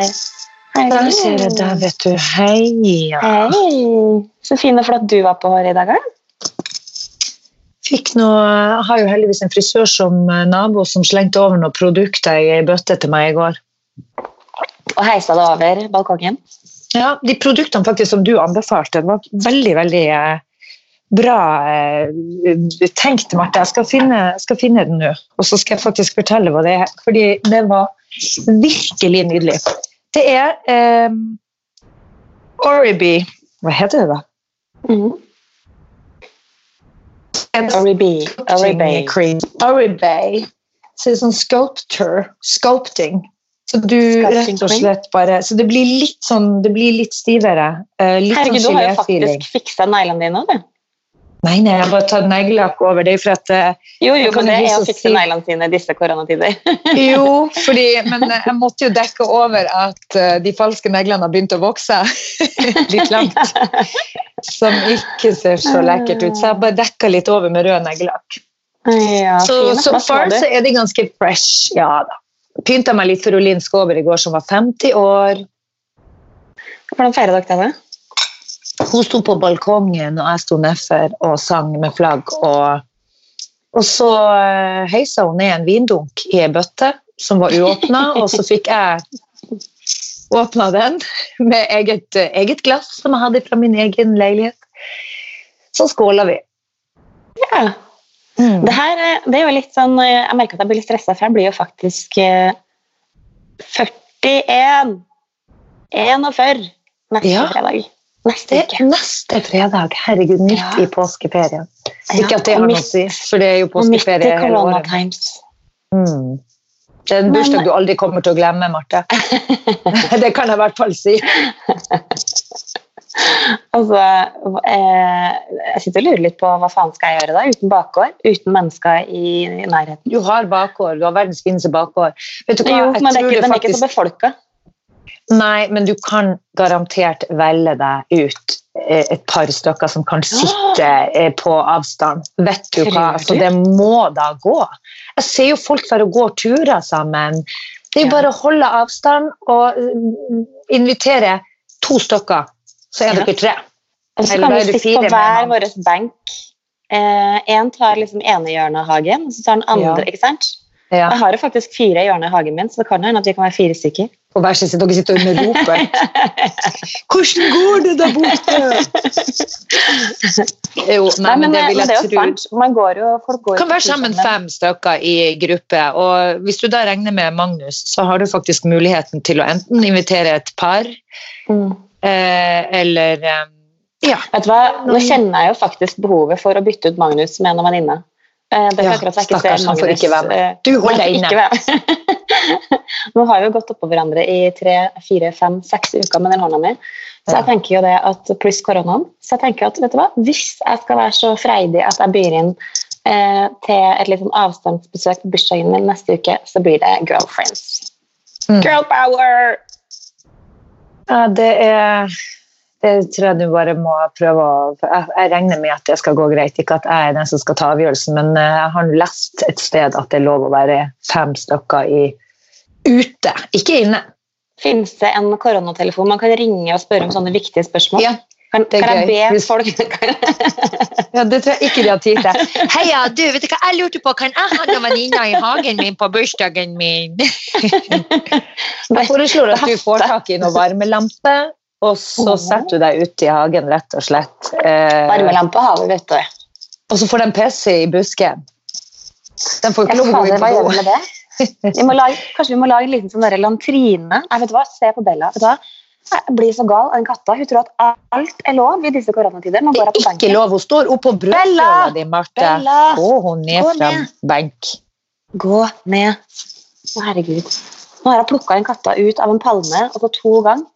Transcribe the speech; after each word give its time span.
der. 0.00 0.14
Der 0.90 1.10
ser 1.12 1.36
jeg 1.36 1.52
deg, 1.58 1.80
vet 1.82 2.04
du. 2.04 2.12
Hei. 2.14 3.10
Hei. 3.20 3.50
Så 4.46 4.56
fin 4.60 4.78
og 4.78 4.86
flott 4.86 5.08
du 5.10 5.18
var 5.26 5.40
på 5.42 5.50
håret 5.52 5.72
i 5.72 5.76
dag. 5.76 5.90
da. 5.90 5.98
Fikk 7.90 8.12
noe, 8.14 8.38
jeg 8.38 8.84
har 8.86 9.00
jo 9.00 9.08
heldigvis 9.10 9.40
en 9.42 9.50
frisør 9.50 9.88
som 9.90 10.20
eh, 10.30 10.44
nabo 10.46 10.84
som 10.86 11.02
slengte 11.06 11.40
over 11.42 11.58
noen 11.58 11.74
produkter 11.74 12.38
i 12.38 12.52
ei 12.54 12.60
bøtte 12.66 12.94
til 13.02 13.10
meg 13.10 13.32
i 13.32 13.34
går. 13.38 13.58
Og 14.94 15.02
heisa 15.06 15.34
det 15.34 15.46
over 15.48 15.82
balkongen. 15.90 16.38
Ja, 16.94 17.16
De 17.26 17.34
produktene 17.38 17.86
faktisk 17.86 18.14
som 18.14 18.22
du 18.26 18.36
anbefalte, 18.38 19.02
var 19.06 19.26
veldig 19.46 19.74
veldig 19.80 20.04
eh, 20.14 20.38
bra 21.18 21.40
eh, 21.66 22.14
tenkt, 22.94 23.34
Marte. 23.34 23.64
Jeg 23.64 23.72
skal 23.72 23.88
finne, 23.90 24.22
skal 24.38 24.60
finne 24.60 24.86
den 24.86 25.02
nå, 25.02 25.10
og 25.10 25.50
så 25.50 25.58
skal 25.58 25.76
jeg 25.76 25.86
faktisk 25.88 26.22
fortelle 26.22 26.54
hva 26.54 26.62
det 26.66 26.76
er. 26.84 26.96
Fordi 27.02 27.26
det 27.50 27.64
var 27.70 27.90
virkelig 28.46 29.26
nydelig. 29.32 29.58
Det 30.14 30.24
er 30.26 30.56
eh, 30.68 31.10
Oriby 32.66 33.20
Hva 33.62 33.74
heter 33.74 34.04
det, 34.04 34.16
da? 34.16 34.20
Mm. 34.88 35.12
En 37.58 37.68
Oribi. 37.74 38.14
Oribi. 38.46 38.94
Oribay. 39.64 40.40
Så 40.96 41.10
det 41.10 41.16
er 41.16 41.20
sånn 41.22 41.34
sculpture. 41.34 42.24
Sculpting. 42.46 43.22
Så 43.70 43.78
du 43.86 43.96
rett 44.26 44.62
og 44.64 44.72
slett 44.72 45.06
bare 45.14 45.38
Så 45.46 45.54
det 45.54 45.68
blir 45.70 45.86
litt 45.86 46.18
sånn 46.26 46.58
Det 46.64 46.72
blir 46.74 46.96
litt 46.96 47.14
stivere. 47.14 47.84
eh, 48.02 48.18
litt 48.22 48.34
Herregud, 48.34 48.58
du 48.58 48.66
sånn 48.66 48.78
har 48.80 48.88
jo 48.88 48.96
faktisk 48.98 49.46
fiksa 49.52 49.86
neglene 49.86 50.26
dine. 50.26 50.42
Du. 50.48 50.66
Nei, 51.40 51.62
nei, 51.64 51.72
jeg 51.72 51.84
har 51.86 51.92
bare 51.92 52.04
tatt 52.08 52.26
neglelakk 52.28 52.80
over. 52.84 53.04
Det 53.06 53.14
for 53.22 53.32
at 53.32 53.52
eh, 53.54 53.92
Jo, 54.04 54.12
jo, 54.18 54.28
men 54.34 54.50
det 54.50 54.56
er 54.58 54.74
å 54.76 54.84
fikse 54.84 55.12
neglene 55.12 55.44
sine 55.46 55.68
disse 55.72 55.94
koronatider. 55.96 56.56
Jo, 57.10 57.48
fordi 57.64 57.86
Men 58.10 58.26
eh, 58.28 58.44
jeg 58.44 58.56
måtte 58.58 58.86
jo 58.86 58.92
dekke 58.96 59.24
over 59.24 59.70
at 59.72 60.18
eh, 60.20 60.36
de 60.44 60.52
falske 60.56 60.92
neglene 60.92 61.24
har 61.24 61.32
begynt 61.32 61.56
å 61.56 61.60
vokse 61.62 62.02
litt 62.92 63.12
langt. 63.12 63.40
Som 64.44 64.76
ikke 64.92 65.32
ser 65.36 65.60
så 65.62 65.80
lekkert 65.84 66.26
ut. 66.26 66.36
Så 66.36 66.50
jeg 66.50 66.60
bare 66.60 66.76
dekka 66.76 67.12
litt 67.12 67.32
over 67.32 67.52
med 67.52 67.64
rød 67.68 67.88
neglelakk. 67.88 68.40
Ja, 68.88 69.38
Så 69.44 69.76
so 69.76 69.92
så 69.92 70.00
far 70.00 70.32
så 70.32 70.46
er 70.48 70.64
de 70.64 70.72
ganske 70.76 71.08
fresh. 71.20 71.72
Ja 71.76 72.02
da. 72.08 72.20
Pynta 72.66 72.92
meg 72.96 73.12
litt 73.12 73.24
for 73.24 73.36
Olin 73.38 73.60
Skåber 73.62 73.96
i 73.96 74.04
går, 74.04 74.20
som 74.20 74.34
var 74.36 74.44
50 74.44 74.96
år. 74.98 75.44
Hvordan 76.90 77.14
feirer 77.16 77.38
dere 77.38 77.58
det? 77.62 77.70
Hun 78.80 79.04
sto 79.04 79.20
på 79.22 79.36
balkongen, 79.40 80.18
og 80.18 80.30
jeg 80.32 80.42
sto 80.44 80.56
nedfor 80.60 81.12
og 81.26 81.36
sang 81.40 81.74
med 81.82 81.92
flagg. 81.96 82.30
Og, 82.40 82.80
og 83.76 83.84
så 83.86 84.08
eh, 84.34 84.86
heisa 84.90 85.26
hun 85.28 85.38
ned 85.40 85.52
en 85.58 85.66
vindunk 85.68 86.24
i 86.32 86.40
ei 86.42 86.48
bøtte 86.52 86.94
som 87.20 87.42
var 87.42 87.52
uåpna, 87.52 88.14
og 88.16 88.30
så 88.32 88.40
fikk 88.46 88.70
jeg 88.72 89.02
åpna 90.32 90.70
den 90.72 90.96
med 91.42 91.66
eget, 91.74 92.16
eget 92.16 92.62
glass 92.64 92.88
som 93.02 93.12
jeg 93.16 93.24
hadde 93.26 93.44
fra 93.46 93.58
min 93.60 93.76
egen 93.76 94.16
leilighet. 94.18 94.56
Så 95.76 95.86
skåla 95.92 96.24
vi. 96.30 96.38
Ja. 97.50 97.62
Det 98.40 98.72
her 98.72 99.00
eh, 99.04 99.26
det 99.28 99.36
er 99.36 99.44
jo 99.44 99.52
litt 99.52 99.74
sånn 99.76 99.98
eh, 100.00 100.22
Jeg 100.24 100.36
merker 100.38 100.56
at 100.56 100.62
jeg 100.64 100.70
blir 100.70 100.78
litt 100.80 100.88
stressa, 100.88 101.12
for 101.12 101.26
jeg 101.26 101.34
blir 101.36 101.48
jo 101.50 101.54
faktisk 101.56 102.16
eh, 102.22 102.52
41. 103.76 104.94
41 105.92 106.68
neste 107.12 107.28
Ja. 107.34 107.48
fredag. 107.52 107.90
Neste 108.28 108.60
neste 108.84 109.40
fredag. 109.40 109.94
Herregud, 110.06 110.40
midt 110.44 110.58
Ja. 110.58 110.82
i 110.82 110.86
påskeferien. 110.86 111.66
Ikke 112.14 112.36
at 112.36 112.44
det 112.44 112.54
har 112.54 112.66
noe 112.66 112.76
å 112.76 112.84
si, 112.84 113.06
for 113.08 113.40
det 113.40 113.48
er 113.48 113.58
jo 113.62 113.70
påskeferie 113.72 114.38
hele 114.42 114.60
året. 114.60 114.84
times. 114.84 115.40
Mm. 115.94 116.38
Det 117.08 117.16
er 117.16 117.24
en 117.24 117.32
bursdag 117.32 117.64
du 117.64 117.72
aldri 117.72 117.96
kommer 117.96 118.20
til 118.20 118.32
å 118.32 118.36
glemme, 118.36 118.68
Marte. 118.70 119.04
det 120.22 120.34
kan 120.36 120.46
jeg 120.52 120.58
i 120.58 120.60
hvert 120.60 120.76
fall 120.76 120.94
si. 120.94 121.16
Altså, 123.74 123.98
eh, 124.70 125.30
jeg 125.74 125.82
sitter 125.82 126.00
og 126.00 126.06
lurer 126.06 126.22
litt 126.24 126.36
på 126.40 126.50
hva 126.62 126.68
faen 126.70 126.92
skal 126.94 127.12
jeg 127.12 127.20
gjøre 127.20 127.34
da, 127.34 127.42
uten 127.50 127.72
bakgård, 127.72 128.14
uten 128.22 128.54
mennesker 128.54 129.10
i 129.10 129.48
nærheten. 129.66 130.04
Du 130.10 130.20
har 130.24 130.46
bakgård, 130.50 131.00
du 131.00 131.04
har 131.08 131.16
verdens 131.16 131.42
fineste 131.42 131.72
bakgård. 131.74 132.14
Vet 132.48 132.60
du 132.60 132.64
hva? 132.64 132.76
Jo, 132.78 132.92
men 132.94 133.10
det 133.10 133.18
er 133.18 133.26
ikke, 133.26 133.42
den 133.42 133.54
er 133.56 133.62
ikke 133.62 133.74
så 133.74 133.88
befolka. 133.88 134.32
Nei, 135.30 135.68
men 135.70 135.86
du 135.86 135.92
kan 136.06 136.34
garantert 136.58 137.24
velge 137.38 137.76
deg 137.78 138.14
ut 138.18 138.54
eh, 138.82 139.04
et 139.04 139.22
par 139.30 139.50
stykker 139.54 139.90
som 139.90 140.04
kan 140.06 140.24
sitte 140.26 140.88
eh, 141.14 141.30
på 141.38 141.52
avstand. 141.54 142.26
Vet 142.42 142.66
du 142.74 142.82
hva? 142.88 142.90
Tror 142.90 143.18
Altså, 143.20 143.36
det 143.38 143.50
må 143.54 144.08
da 144.16 144.32
gå. 144.42 144.58
Jeg 145.20 145.26
ser 145.28 145.50
jo 145.52 145.60
folk 145.60 145.86
der 145.90 146.02
og 146.06 146.16
går 146.16 146.34
turer 146.42 146.82
sammen. 146.82 147.44
Det 147.90 148.02
er 148.02 148.08
jo 148.08 148.12
bare 148.12 148.30
å 148.30 148.38
holde 148.42 148.74
avstand 148.80 149.30
og 149.50 149.78
mm, 149.78 150.44
invitere 150.74 151.38
to 151.86 151.98
stykker, 152.02 152.50
så 152.94 153.08
er 153.08 153.20
dere 153.20 153.34
tre. 153.38 153.54
Og 154.18 154.28
så 154.28 154.38
kan 154.42 154.54
vi 154.54 154.64
sitte 154.68 154.98
på 154.98 155.10
hver 155.10 155.46
vår 155.50 155.66
benk. 155.86 156.34
Én 156.90 157.70
tar 157.74 157.98
liksom 157.98 158.22
ene 158.26 158.50
hjørnet 158.50 158.82
av 158.82 158.90
hagen, 158.90 159.28
og 159.30 159.34
så 159.34 159.46
tar 159.46 159.60
den 159.60 159.68
andre. 159.70 160.02
Ja. 160.02 160.10
ikke 160.10 160.22
sant? 160.22 160.50
Ja, 160.90 161.08
Jeg 161.12 161.18
har 161.20 161.30
jo 161.32 161.38
faktisk 161.38 161.74
fire 161.76 162.02
hjørner 162.02 162.26
i 162.26 162.30
hagen 162.34 162.56
min, 162.58 162.68
så 162.68 162.82
det 162.82 162.88
kan 162.88 163.04
hende 163.06 163.20
at 163.22 163.26
vi 163.28 163.32
kan 163.36 163.44
være 163.46 163.54
fire 163.54 163.74
stykker. 163.78 164.08
Og 164.34 164.42
hver 164.44 164.54
sin 164.58 164.68
side. 164.70 164.80
Dere 164.86 164.94
sitter 164.94 165.14
og 165.14 165.38
roper. 165.38 165.78
Hvordan 167.10 167.46
går 167.54 167.76
det 167.86 167.94
der 167.98 168.10
borte? 168.14 168.58
Jo, 170.86 171.08
nei, 171.22 171.34
men 171.40 171.54
det 171.54 171.62
vil 171.68 171.78
men 171.80 171.88
det 171.90 171.94
er 171.96 171.98
jo 171.98 172.08
tro. 172.10 172.16
sant. 172.20 172.44
Man 172.62 172.74
går 172.76 173.00
jo, 173.02 173.10
folk 173.26 173.42
går 173.46 173.58
kan 173.60 173.70
være 173.72 173.84
sammen 173.86 174.14
fem 174.18 174.48
stykker 174.50 175.02
i 175.02 175.14
gruppe. 175.42 175.82
og 175.98 176.42
Hvis 176.46 176.60
du 176.62 176.68
da 176.70 176.84
regner 176.88 177.14
med 177.14 177.34
Magnus, 177.38 177.82
så 177.90 178.06
har 178.06 178.22
du 178.22 178.26
faktisk 178.30 178.66
muligheten 178.70 179.22
til 179.26 179.42
å 179.42 179.46
enten 179.50 179.84
invitere 179.86 180.36
et 180.40 180.52
par, 180.58 180.86
Mm. 181.50 181.72
eh, 182.02 182.66
eller 182.82 183.18
eh, 183.24 183.46
Ja. 184.06 184.16
Vet 184.32 184.44
du 184.44 184.50
hva? 184.50 184.86
Nå 184.86 184.98
kjenner 185.02 185.42
jeg 185.44 185.48
jo 185.54 185.58
faktisk 185.60 185.98
behovet 186.00 186.40
for 186.40 186.54
å 186.54 186.62
bytte 186.64 186.88
ut 186.92 186.98
Magnus 186.98 187.40
med 187.40 187.50
en 187.58 187.64
venninne. 187.66 187.96
Eh, 188.50 188.68
Det 188.70 188.82
er 188.82 188.88
Ja, 188.88 188.94
akkurat 188.96 189.14
stakkars, 189.14 189.64
han 189.66 189.78
får 189.78 189.92
ikke 189.94 190.10
være 190.10 190.28
med. 190.28 190.56
Du 190.66 190.80
holder 190.80 191.04
deg 191.04 191.14
inne. 191.14 191.48
Nå 193.14 193.24
har 193.28 193.40
vi 193.40 193.46
jo 193.46 193.52
gått 193.54 193.70
oppå 193.70 193.86
hverandre 193.86 194.24
i 194.26 194.50
tre, 194.58 194.88
fire, 195.06 195.30
fem, 195.32 195.60
seks 195.62 195.94
uker 195.94 196.22
med 196.22 196.34
den 196.34 196.42
hånda 196.42 196.58
mi. 196.58 196.74
Så 197.28 197.36
jeg 197.36 197.46
tenker 197.46 197.74
jo 197.76 197.82
det 197.84 197.94
at, 197.94 198.32
Pluss 198.42 198.58
koronaen. 198.66 199.06
Så 199.22 199.36
jeg 199.36 199.44
tenker 199.44 199.68
at 199.68 199.78
vet 199.78 199.94
du 199.94 200.00
hva? 200.00 200.08
hvis 200.18 200.58
jeg 200.58 200.82
skal 200.82 200.98
være 200.98 201.14
så 201.14 201.34
freidig 201.38 201.84
at 201.86 202.00
jeg 202.02 202.14
byr 202.16 202.36
inn 202.40 202.50
eh, 203.06 203.46
til 203.66 203.86
et 203.92 204.10
litt 204.10 204.24
sånn 204.24 204.34
avstandsbesøk 204.34 205.22
på 205.22 205.32
bursdagen 205.36 205.70
min 205.70 205.86
neste 205.86 206.18
uke, 206.18 206.38
så 206.48 206.64
blir 206.64 206.82
det 206.82 206.96
girlfriends. 207.06 207.92
Mm. 208.48 208.64
Girl 208.66 208.82
power! 208.90 209.60
Ja, 211.10 211.26
det 211.38 211.52
er 211.62 212.10
det 212.80 212.92
tror 213.12 213.26
jeg 213.28 213.38
du 213.40 213.50
bare 213.52 213.74
må 213.76 213.92
prøve 214.16 214.44
å 214.44 214.60
jeg, 214.80 215.08
jeg 215.12 215.32
regner 215.34 215.60
med 215.60 215.74
at 215.74 215.84
det 215.88 215.98
skal 216.00 216.16
gå 216.16 216.30
greit. 216.32 216.56
Ikke 216.60 216.78
at 216.80 216.88
jeg 216.88 217.10
er 217.10 217.18
den 217.18 217.28
som 217.28 217.42
skal 217.42 217.58
ta 217.60 217.72
avgjørelsen, 217.74 218.16
men 218.16 218.32
eh, 218.40 218.56
jeg 218.56 218.72
har 218.76 218.94
lest 219.02 219.44
et 219.48 219.60
sted 219.60 219.98
at 219.98 220.08
det 220.12 220.20
er 220.20 220.26
lov 220.26 220.46
å 220.48 220.54
være 220.54 220.80
fem 221.10 221.36
stykker 221.36 221.92
i, 221.92 222.06
ute, 222.88 223.34
ikke 223.56 223.82
inne. 223.84 224.00
Finnes 224.60 224.92
det 225.00 225.12
en 225.16 225.30
koronatelefon 225.40 226.08
man 226.08 226.20
kan 226.20 226.32
ringe 226.36 226.72
og 226.74 226.82
spørre 226.82 227.08
om 227.08 227.14
sånne 227.14 227.32
viktige 227.32 227.64
spørsmål? 227.64 228.04
Ja, 228.04 228.16
kan, 228.50 228.64
kan 228.66 228.82
jeg 228.82 229.06
be 229.06 229.40
folk 229.44 229.68
Ja, 231.16 231.24
Det 231.24 231.42
tror 231.42 231.52
jeg 231.54 231.68
ikke 231.68 231.82
de 231.84 231.88
har 231.88 232.00
tid 232.02 232.18
til. 232.18 232.50
Heia, 232.74 233.04
du, 233.14 233.22
vet 233.34 233.44
du 233.44 233.48
hva 233.50 233.60
jeg 233.68 233.78
lurte 233.78 234.00
på? 234.02 234.14
Kan 234.18 234.34
jeg 234.34 234.56
ha 234.56 234.66
noen 234.66 234.84
venninner 234.88 235.30
i 235.30 235.38
hagen 235.38 235.78
min 235.78 235.96
på 235.98 236.08
bursdagen 236.12 236.76
min? 236.80 237.16
Jeg 238.90 239.06
foreslår 239.06 239.54
at 239.54 239.62
du 239.66 239.76
får 239.78 240.02
tak 240.02 240.30
i 240.34 240.38
noen 240.42 240.54
varmelampe, 240.54 241.34
og 241.80 241.96
så 241.98 242.34
setter 242.40 242.76
du 242.76 242.82
deg 242.82 243.00
ute 243.04 243.24
i 243.26 243.30
hagen, 243.32 243.68
rett 243.72 243.96
og 243.96 244.04
slett. 244.04 244.50
Eh, 244.60 245.06
Varmelampe 245.08 245.62
har 245.64 245.80
vi, 245.80 245.88
vet 245.94 246.06
du. 246.12 246.18
og 246.92 246.98
så 247.00 247.08
får 247.08 247.24
de 247.24 247.30
PC 247.38 247.76
i 247.82 247.88
busken. 247.90 248.42
De 249.62 249.72
får 249.72 249.88
ikke 249.88 249.96
lov 250.00 250.10
å 250.12 250.20
gå 250.20 250.26
i 250.28 250.54
do. 250.58 250.62
med 250.68 250.90
det? 250.90 251.00
Vi 251.78 251.84
må 251.88 251.94
lage, 251.96 252.18
kanskje 252.36 252.52
vi 252.52 252.60
må 252.60 252.68
lage 252.68 252.84
en 252.84 252.92
liten 252.92 253.12
sånn 253.12 253.24
lantrine. 253.40 254.18
Nei, 254.26 254.40
vet 254.42 254.50
du 254.50 254.56
hva? 254.58 254.66
Se 254.68 254.90
på 254.92 255.04
Bella. 255.06 255.30
Vet 255.32 255.40
du 255.40 255.46
hva? 255.46 255.54
Jeg 256.10 256.34
blir 256.36 256.52
så 256.52 256.64
gal 256.66 256.88
av 256.90 256.96
den 256.98 257.06
katta. 257.06 257.36
Hun 257.38 257.48
tror 257.48 257.60
at 257.62 257.96
alt 258.16 258.42
er 258.48 258.56
lov 258.58 258.84
i 258.84 258.90
disse 258.92 259.12
koronatider. 259.14 259.62
Det 259.62 259.72
går 259.76 259.88
jeg 259.88 259.94
på 259.94 260.00
ikke 260.00 260.08
benken. 260.10 260.32
lov. 260.34 260.52
Hun 260.52 260.62
står 260.64 260.90
oppå 260.92 261.12
Bella! 261.22 261.68
di, 261.94 262.04
Marte. 262.04 262.40
Bella! 262.40 262.78
Gå 262.98 263.10
hun 263.24 263.44
ned 263.46 263.62
Gå 263.62 263.74
fra 263.78 263.90
ned. 263.94 264.14
benk. 264.32 264.70
Gå 265.44 265.60
ned. 265.94 266.18
Å, 266.90 267.04
herregud. 267.06 267.48
Nå 268.02 268.10
har 268.10 268.20
jeg 268.22 268.28
plukka 268.32 268.56
en 268.58 268.66
katta 268.66 268.96
ut 268.98 269.20
av 269.22 269.32
en 269.32 269.40
palme 269.40 269.82
og 269.94 269.98
på 270.02 270.12
to 270.18 270.34
ganger. 270.44 270.66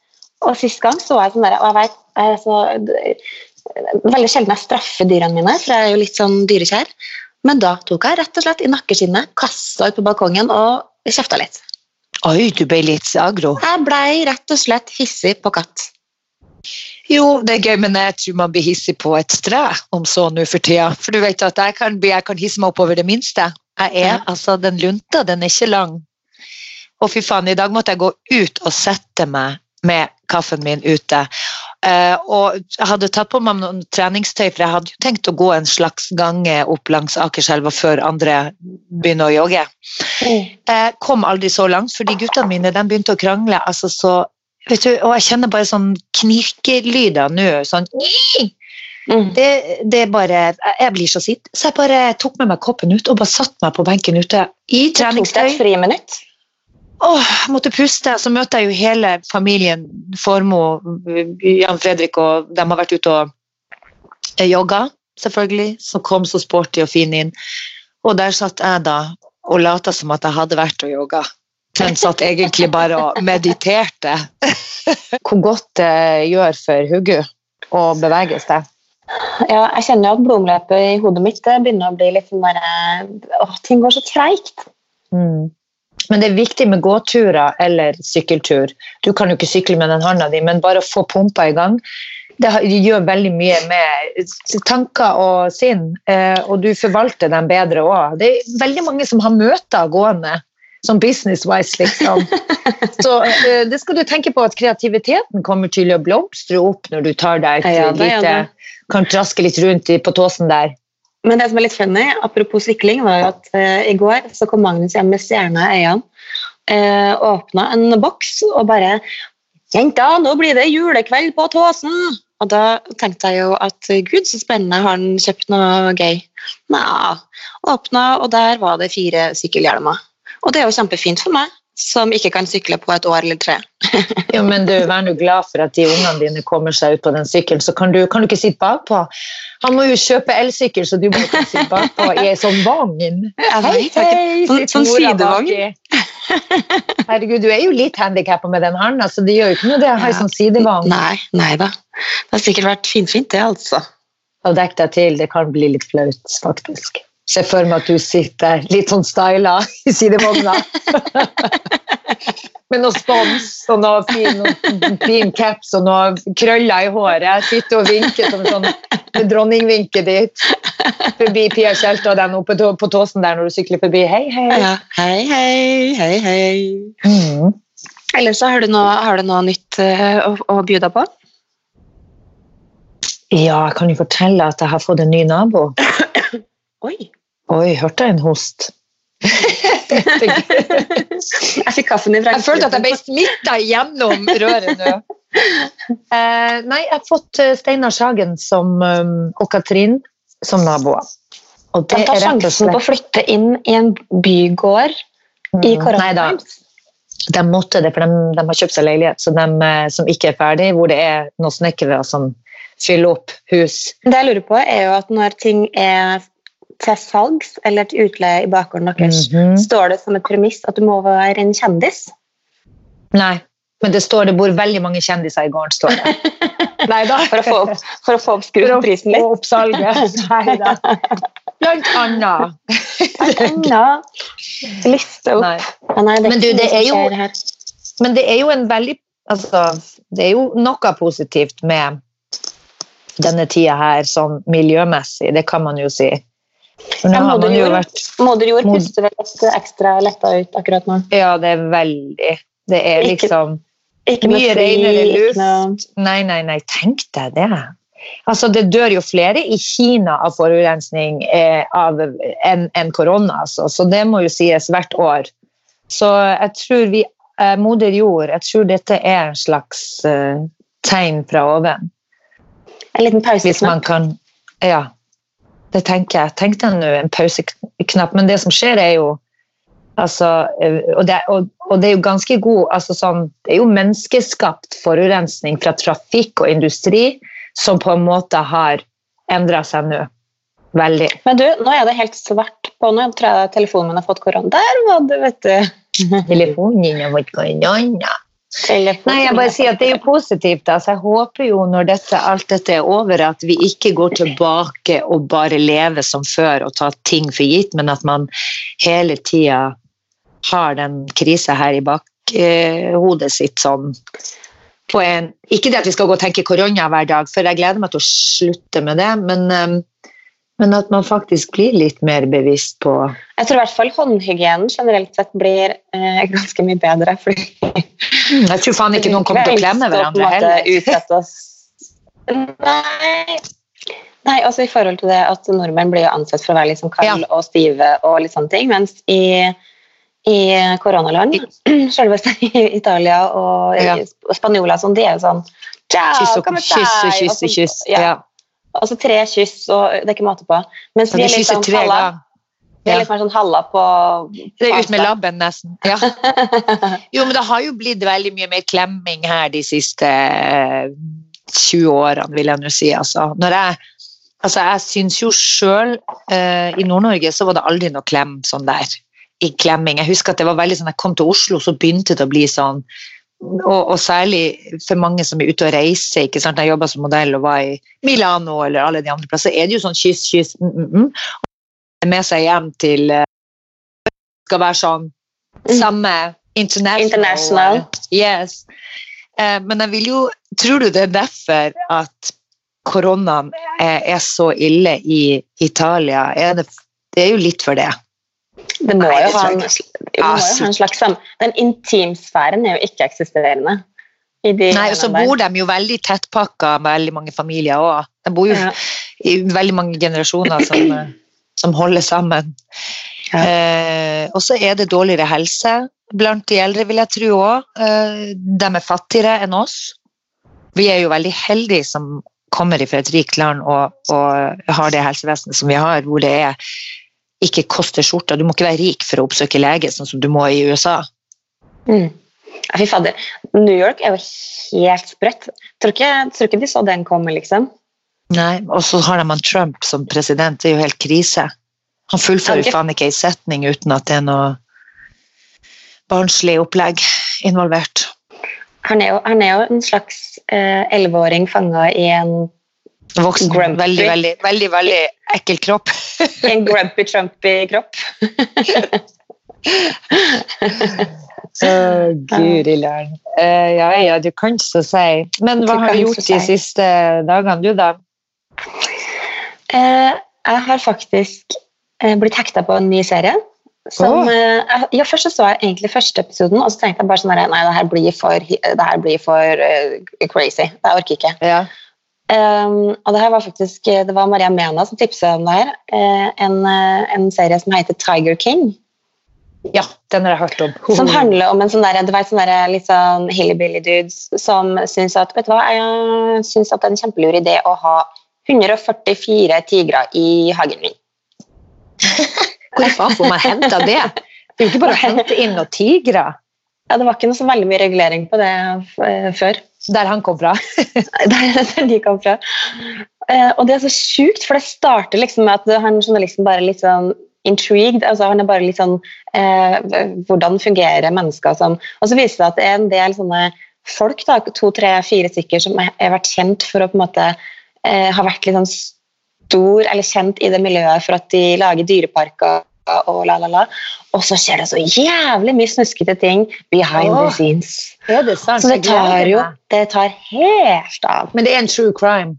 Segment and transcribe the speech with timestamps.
[0.45, 3.17] Og sist gang så var jeg sånn der, og jeg vet, er
[4.05, 6.91] Veldig sjelden jeg straffer dyrene mine, for jeg er jo litt sånn dyrekjær.
[7.49, 11.39] Men da tok jeg rett og slett i nakkeskinnet, kasta ut på balkongen og kjefta
[11.41, 11.63] litt.
[12.29, 13.55] Oi, du ble litt agro.
[13.65, 15.89] Jeg blei rett og slett hissig på katt.
[17.13, 19.65] Jo, det er gøy, men jeg tror man blir hissig på et strø
[19.97, 20.91] om så nå for tida.
[20.97, 23.51] For du vet at jeg kan, jeg kan hisse meg opp over det minste.
[23.81, 24.21] Jeg er, Ja.
[24.27, 26.03] altså, Den lunta, den er ikke lang.
[27.01, 30.83] Og fy faen, i dag måtte jeg gå ut og sette meg med kaffen min
[30.85, 31.21] ute.
[31.85, 35.37] Eh, og jeg hadde tatt på meg noen treningstøy, for jeg hadde jo tenkt å
[35.37, 38.39] gå en slags gange opp langs Akerselva før andre
[39.03, 39.67] begynner å jogge.
[40.25, 43.61] Jeg kom aldri så langt, fordi guttene mine de begynte å krangle.
[43.69, 44.15] altså så,
[44.71, 47.49] vet du, Og jeg kjenner bare sånn knirkelyder nå.
[47.69, 47.89] sånn
[49.05, 49.35] Mm.
[49.35, 53.09] det, det bare, Jeg blir så sint, så jeg bare tok med meg koppen ut
[53.13, 55.59] og bare satte meg på benken ute i Tok det et treningstøy.
[55.59, 56.17] friminutt?
[57.03, 58.15] Åh, jeg måtte puste.
[58.21, 59.87] Så møter jeg jo hele familien
[60.21, 60.79] Formoe,
[61.43, 63.33] Jan Fredrik, og de har vært ute og
[64.39, 64.87] eh, jogga,
[65.21, 65.77] selvfølgelig.
[65.83, 67.33] Så kom så sporty og fin inn.
[68.05, 68.99] Og der satt jeg da
[69.45, 71.25] og lata som at jeg hadde vært og jogga.
[71.81, 74.15] Men satt egentlig bare og mediterte.
[75.27, 77.25] Hvor godt det gjør for hodet
[77.75, 78.71] å bevege seg.
[79.51, 82.71] Ja, jeg kjenner jo at blodomløpet i hodet mitt begynner å bli litt sånn bare,
[83.43, 84.65] Åh, ting går så treigt.
[85.13, 85.51] Mm.
[86.11, 88.73] Men det er viktig med gåturer eller sykkeltur.
[89.05, 91.57] Du kan jo ikke sykle med den hånda di, men bare å få pumpa i
[91.57, 91.79] gang.
[92.43, 94.33] Det gjør veldig mye med
[94.67, 98.19] tanker og sinn, eh, og du forvalter dem bedre òg.
[98.19, 100.41] Det er veldig mange som har møter gående,
[100.85, 102.25] sånn business-wise, liksom.
[103.05, 107.07] Så eh, det skal du tenke på at kreativiteten kommer til å blomstre opp når
[107.07, 108.35] du tar deg et Ja, lite.
[108.93, 110.75] Kan traske litt rundt på tåsen der.
[111.25, 114.49] Men det som er litt funny, apropos sykling, var jo at eh, i går så
[114.49, 116.11] kom Magnus hjem med stjerna i øynene.
[116.65, 118.95] Uh, åpna en boks og bare
[119.75, 124.27] 'Jenta, nå blir det julekveld på Tåsen!' Og da tenkte jeg jo at eh, gud,
[124.29, 126.23] så spennende, har han kjøpt noe gøy?
[126.73, 127.15] Nja.
[127.69, 130.01] Åpna, og der var det fire sykkelhjelmer.
[130.45, 133.39] Og det er jo kjempefint for meg, som ikke kan sykle på et år eller
[133.41, 133.59] tre.
[134.35, 137.13] Ja, men du, Vær nå glad for at de ungene dine kommer seg ut på
[137.15, 137.61] den sykkelen.
[137.63, 139.05] Så kan du, kan du ikke sitte bakpå.
[139.63, 143.29] Han må jo kjøpe elsykkel, så du må ikke sitte bakpå i ei sånn vogn.
[143.39, 144.67] Hei, hei.
[144.73, 145.53] Sånn- sidevogn.
[147.07, 149.81] Herregud, du er jo litt handikappa med den handa, så det gjør jo ikke noe
[149.85, 150.91] det å ha ei sånn sidevogn.
[150.91, 151.71] Nei, nei da.
[151.95, 153.83] Det har sikkert vært finfint, det, altså.
[154.49, 157.05] Og dekk deg til, det kan bli litt flaut, faktisk.
[157.31, 159.57] Se for meg at du sitter litt sånn styla
[159.89, 160.55] i sidevogna.
[162.73, 167.47] Med noe spons og noe fin, noe fin caps og noe krøller i håret.
[167.49, 168.67] Sitter og vinker som sånn
[169.31, 170.45] dronningvinket ditt.
[171.21, 174.05] Forbi Pia Tjelte og den oppe på tåsen der når du sykler forbi.
[174.11, 174.49] Hei, hei.
[174.61, 174.75] Ja.
[174.99, 176.55] Hei, hei, hei, hei.
[177.07, 177.55] Mm.
[178.19, 181.03] Ellers så har du noe, har du noe nytt eh, å, å by deg på?
[183.35, 185.71] Ja, jeg kan jo fortelle at jeg har fått en ny nabo.
[186.85, 186.97] Oi.
[187.55, 188.71] Oi, hørte jeg en host?
[189.95, 194.91] Jeg fikk kaffen i Jeg følte at jeg ble smitta gjennom røret nå.
[195.35, 199.97] Eh, nei, jeg har fått eh, Steinar Sagen som, um, og Katrin
[200.45, 201.07] som naboer.
[201.75, 204.99] Og De det er rett og sjansen på å flytte inn i en bygård i
[205.55, 206.31] Mm, Nei da,
[207.31, 210.33] de måtte det, for de, de har kjøpt seg leilighet så de, eh, som ikke
[210.33, 212.33] er ferdig, hvor det er noen snekkere som
[212.83, 213.95] fyller opp hus.
[214.03, 216.25] Det jeg lurer på, er jo at når ting er
[216.83, 219.57] til salgs eller til utleie i bakgården deres, Mhm.
[219.59, 222.09] står det som et premiss at du må være en kjendis.
[223.13, 223.41] Nei,
[223.83, 226.15] men det står det bor veldig mange kjendiser i gården, står det.
[226.89, 227.19] Nei da.
[227.31, 230.19] For å få opp, for å få opp For å få opp salget.
[230.31, 230.75] Nei da.
[231.61, 232.57] Blant annet.
[233.71, 234.03] Ja,
[234.85, 235.43] liste opp.
[235.43, 235.59] Nei.
[236.03, 237.31] Nei, det Men du, det er jo-
[238.01, 238.99] Men det er jo en veldig
[239.31, 239.81] altså,
[240.13, 242.01] Det er jo noe positivt med
[243.23, 246.11] denne tida her, sånn miljømessig, det kan man jo si.
[247.05, 247.73] Ja, moderjord
[248.65, 250.99] vært puster vel ekstra letta ut akkurat nå.
[251.15, 252.35] Ja, det er veldig
[252.71, 253.59] Det er liksom
[254.09, 255.37] Ikke ikke Mye renere luft.
[255.39, 257.49] noe- Nei, nei, nei, tenk deg det.
[258.29, 261.65] Altså, det dør jo flere i Kina av forurensning eh,
[262.45, 263.69] enn en korona, altså.
[263.69, 265.31] så det må jo sies hvert år.
[265.89, 267.05] Så jeg tror vi,
[267.41, 270.43] eh, moder jord, jeg tror dette er en slags eh,
[270.85, 271.91] tegn fra oven.
[272.95, 273.47] En liten pause.
[273.49, 274.19] Hvis man kan
[274.63, 274.87] Ja,
[275.75, 276.35] det tenker jeg.
[276.39, 278.15] Tenk deg nå en pauseknapp.
[278.15, 279.09] Men det som skjer, er jo
[280.01, 283.63] altså, eh, og, det, og, og det er jo ganske god altså sånn, Det er
[283.63, 287.05] jo menneskeskapt forurensning fra trafikk og industri
[287.59, 288.83] som på en måte har
[289.33, 290.05] endra seg nå.
[290.75, 291.09] Veldig.
[291.23, 293.07] Men du, nå er det helt svart på nå.
[293.15, 294.51] Tror jeg telefonen min har fått korona.
[294.51, 295.75] Der var det, vet du.
[296.31, 298.15] Telefonen din har fått korona.
[298.55, 298.95] Nei,
[299.25, 300.69] jeg bare sier at det er jo positivt.
[300.71, 305.01] Altså, jeg håper jo når dette, alt dette er over, at vi ikke går tilbake
[305.03, 308.29] og bare lever som før og tar ting for gitt, men at man
[308.85, 309.75] hele tida
[310.53, 313.95] har den krisa her i bakhodet sitt sånn
[314.93, 317.59] på en Ikke det at vi skal gå og tenke korona hver dag, for jeg
[317.59, 319.79] gleder meg til å slutte med det, men um,
[320.63, 324.69] Men at man faktisk blir litt mer bevisst på Jeg tror i hvert fall håndhygienen
[324.71, 327.17] generelt sett blir eh, ganske mye bedre.
[327.19, 330.63] Fordi Jeg tror faen ikke noen kommer til å klemme hverandre heller.
[332.65, 333.39] Nei.
[334.25, 336.93] Nei, altså i forhold til det at nordmenn blir ansett for å være litt sånn
[337.05, 337.19] ja.
[337.29, 339.45] og stive og litt sånne ting, mens i,
[340.31, 340.39] i
[340.81, 341.37] koronaland,
[341.99, 343.99] selveste i Italia og Ja.
[344.33, 345.45] spanjoler og sånn, de er jo sånn
[345.93, 347.75] Ciao, Kyss og kyss og kyss kyss.
[347.91, 348.15] Ja.
[348.75, 348.83] Ja.
[348.83, 350.61] Og så tre kyss, og det er ikke måte på.
[350.99, 352.01] Mens Så vi er litt sånn halla.
[352.85, 353.83] Vi er litt mer sånn halla på
[354.61, 355.79] Det er ut med labben, nesten.
[355.89, 355.97] Ja.
[357.15, 360.91] Jo, men det har jo blitt veldig mye mer klemming her de siste eh,
[361.55, 362.91] 20 årene, vil jeg nå si.
[362.97, 363.79] Altså, når jeg,
[364.43, 368.69] altså, jeg syns jo sjøl uh, I Nord-Norge så var det aldri noe klem sånn
[368.69, 368.99] der.
[369.45, 369.99] I klemming.
[370.01, 372.31] Jeg husker at det var veldig sånn, jeg kom til Oslo, så begynte det å
[372.31, 372.85] bli sånn.
[373.45, 376.27] Og, og særlig for mange som er ute og reiser.
[376.27, 376.59] ikke sant?
[376.59, 377.75] Jeg jobba som modell og var i
[378.07, 379.53] Milano eller alle de andre plasser.
[379.53, 381.11] er det jo sånn kyss, kyss, mm, mm, mm.
[382.05, 383.29] Og med seg hjem til eh,
[384.49, 385.13] skal være sånn
[385.55, 385.79] Mm.
[385.79, 387.05] samme international.
[387.05, 387.85] International.
[388.11, 388.67] Yes.
[389.39, 390.23] Eh, men jeg vil jo
[390.55, 392.31] Tror du det er derfor at
[392.87, 393.49] koronaen
[393.83, 396.29] er, er så ille i Italia?
[396.39, 396.69] Er det,
[397.17, 397.89] det er jo litt for det.
[398.55, 399.63] Det må Nei, jo ha en,
[400.23, 400.35] ha
[400.67, 403.81] en slags sånn Den intimsfæren er jo ikke-eksisterende.
[404.45, 408.11] Nei, og så bor de jo veldig tettpakka veldig mange familier òg.
[408.27, 408.73] De bor jo Ja.
[409.25, 411.13] i veldig mange generasjoner som, eh,
[411.57, 412.55] som holder sammen.
[413.33, 413.41] Ja.
[413.41, 417.65] Eh, og så er det dårligere helse blant de eldre, vil jeg tro òg.
[417.81, 419.95] Eh, de er fattigere enn oss.
[420.77, 425.03] Vi er jo veldig heldige som kommer fra et rikt land og, og har det
[425.03, 426.55] helsevesenet som vi har, hvor det er
[427.43, 428.37] ikke koster skjorta.
[428.39, 431.01] Du må ikke være rik for å oppsøke lege, sånn som du må i USA.
[431.89, 432.13] Mm.
[432.79, 433.17] Fy fader.
[433.53, 434.21] New York er jo
[434.85, 435.49] helt sprøtt.
[435.83, 437.69] Tror ikke, tror ikke de så den komme, liksom.
[438.35, 441.49] Nei, Og så har de han Trump som president, det er jo helt krise.
[442.13, 444.49] Han fullfører faen ikke ei setning uten at det er noe
[446.13, 447.01] barnslig opplegg
[447.49, 448.07] involvert.
[448.89, 452.35] Han er jo, han er jo en slags eh, elleveåring fanga i en,
[453.15, 453.79] Voksen, Grumpy.
[453.79, 455.01] veldig, veldig, veldig, veldig
[455.37, 455.93] ekkel kropp.
[456.51, 457.93] En grumpy, trumpy kropp.
[462.31, 463.17] Guri land.
[463.39, 465.25] Uh, ja, ja, du kan så si.
[465.45, 466.87] Men hva har du gjort de siste
[467.29, 467.95] dagene, du da?
[469.75, 470.13] Uh,
[470.45, 471.59] jeg har faktisk
[472.05, 473.35] uh, blitt hekta på en ny serie.
[473.93, 474.29] Som, oh.
[474.33, 477.35] eh, ja, først så, så jeg egentlig første episoden, og så tenkte jeg bare sånn
[477.37, 479.99] Nei, det her blir for, det her blir for eh,
[480.33, 480.71] crazy.
[480.73, 481.35] Det orker ikke.
[481.45, 481.67] Ja.
[482.33, 485.75] Um, og det her var faktisk Det var Maria Mena som tipset om det her.
[485.93, 488.73] Eh, en, eh, en serie som heter Tiger King.
[489.73, 490.73] ja, den har jeg hørt om.
[490.97, 494.75] Som handler om en sånn der, du vet, sånn der, litt sånn hillbilly dudes som
[494.91, 497.95] syns at vet du hva, jeg syns at det er en kjempelur idé å ha
[498.51, 500.97] 144 tigre i hagen min.
[502.77, 504.01] Hvor faen får man henta det?
[504.55, 506.25] Det er jo ikke bare å hente inn noen tigre
[506.91, 508.51] Ja, Det var ikke noe så veldig mye regulering på det
[509.07, 509.31] eh,
[509.87, 509.95] før.
[509.97, 510.55] der han kom fra.
[511.33, 512.39] Der, der de kom fra.
[513.29, 516.65] Eh, og det er så sjukt, for det starter liksom med at han journalisten bare
[516.65, 517.13] litt sånn
[517.49, 518.05] intrigued.
[518.05, 518.99] altså Han er bare litt sånn
[519.37, 519.79] eh,
[520.29, 523.47] Hvordan fungerer mennesker som Og så viser det at det er en del sånne
[523.85, 527.27] folk, da, to, tre, fire stykker, som har vært kjent for å på en måte
[527.85, 531.85] eh, ha vært litt sånn stor eller kjent i det miljøet for at de lager
[531.85, 533.65] dyreparker og la, la, la.
[534.17, 537.25] Og så skjer det så jævlig mye snuskete ting behind Åh.
[537.25, 537.97] the scenes.
[538.09, 538.63] Er det sant?
[538.63, 541.33] Så det tar jo det tar helt av.
[541.33, 542.37] Men det er en true crime.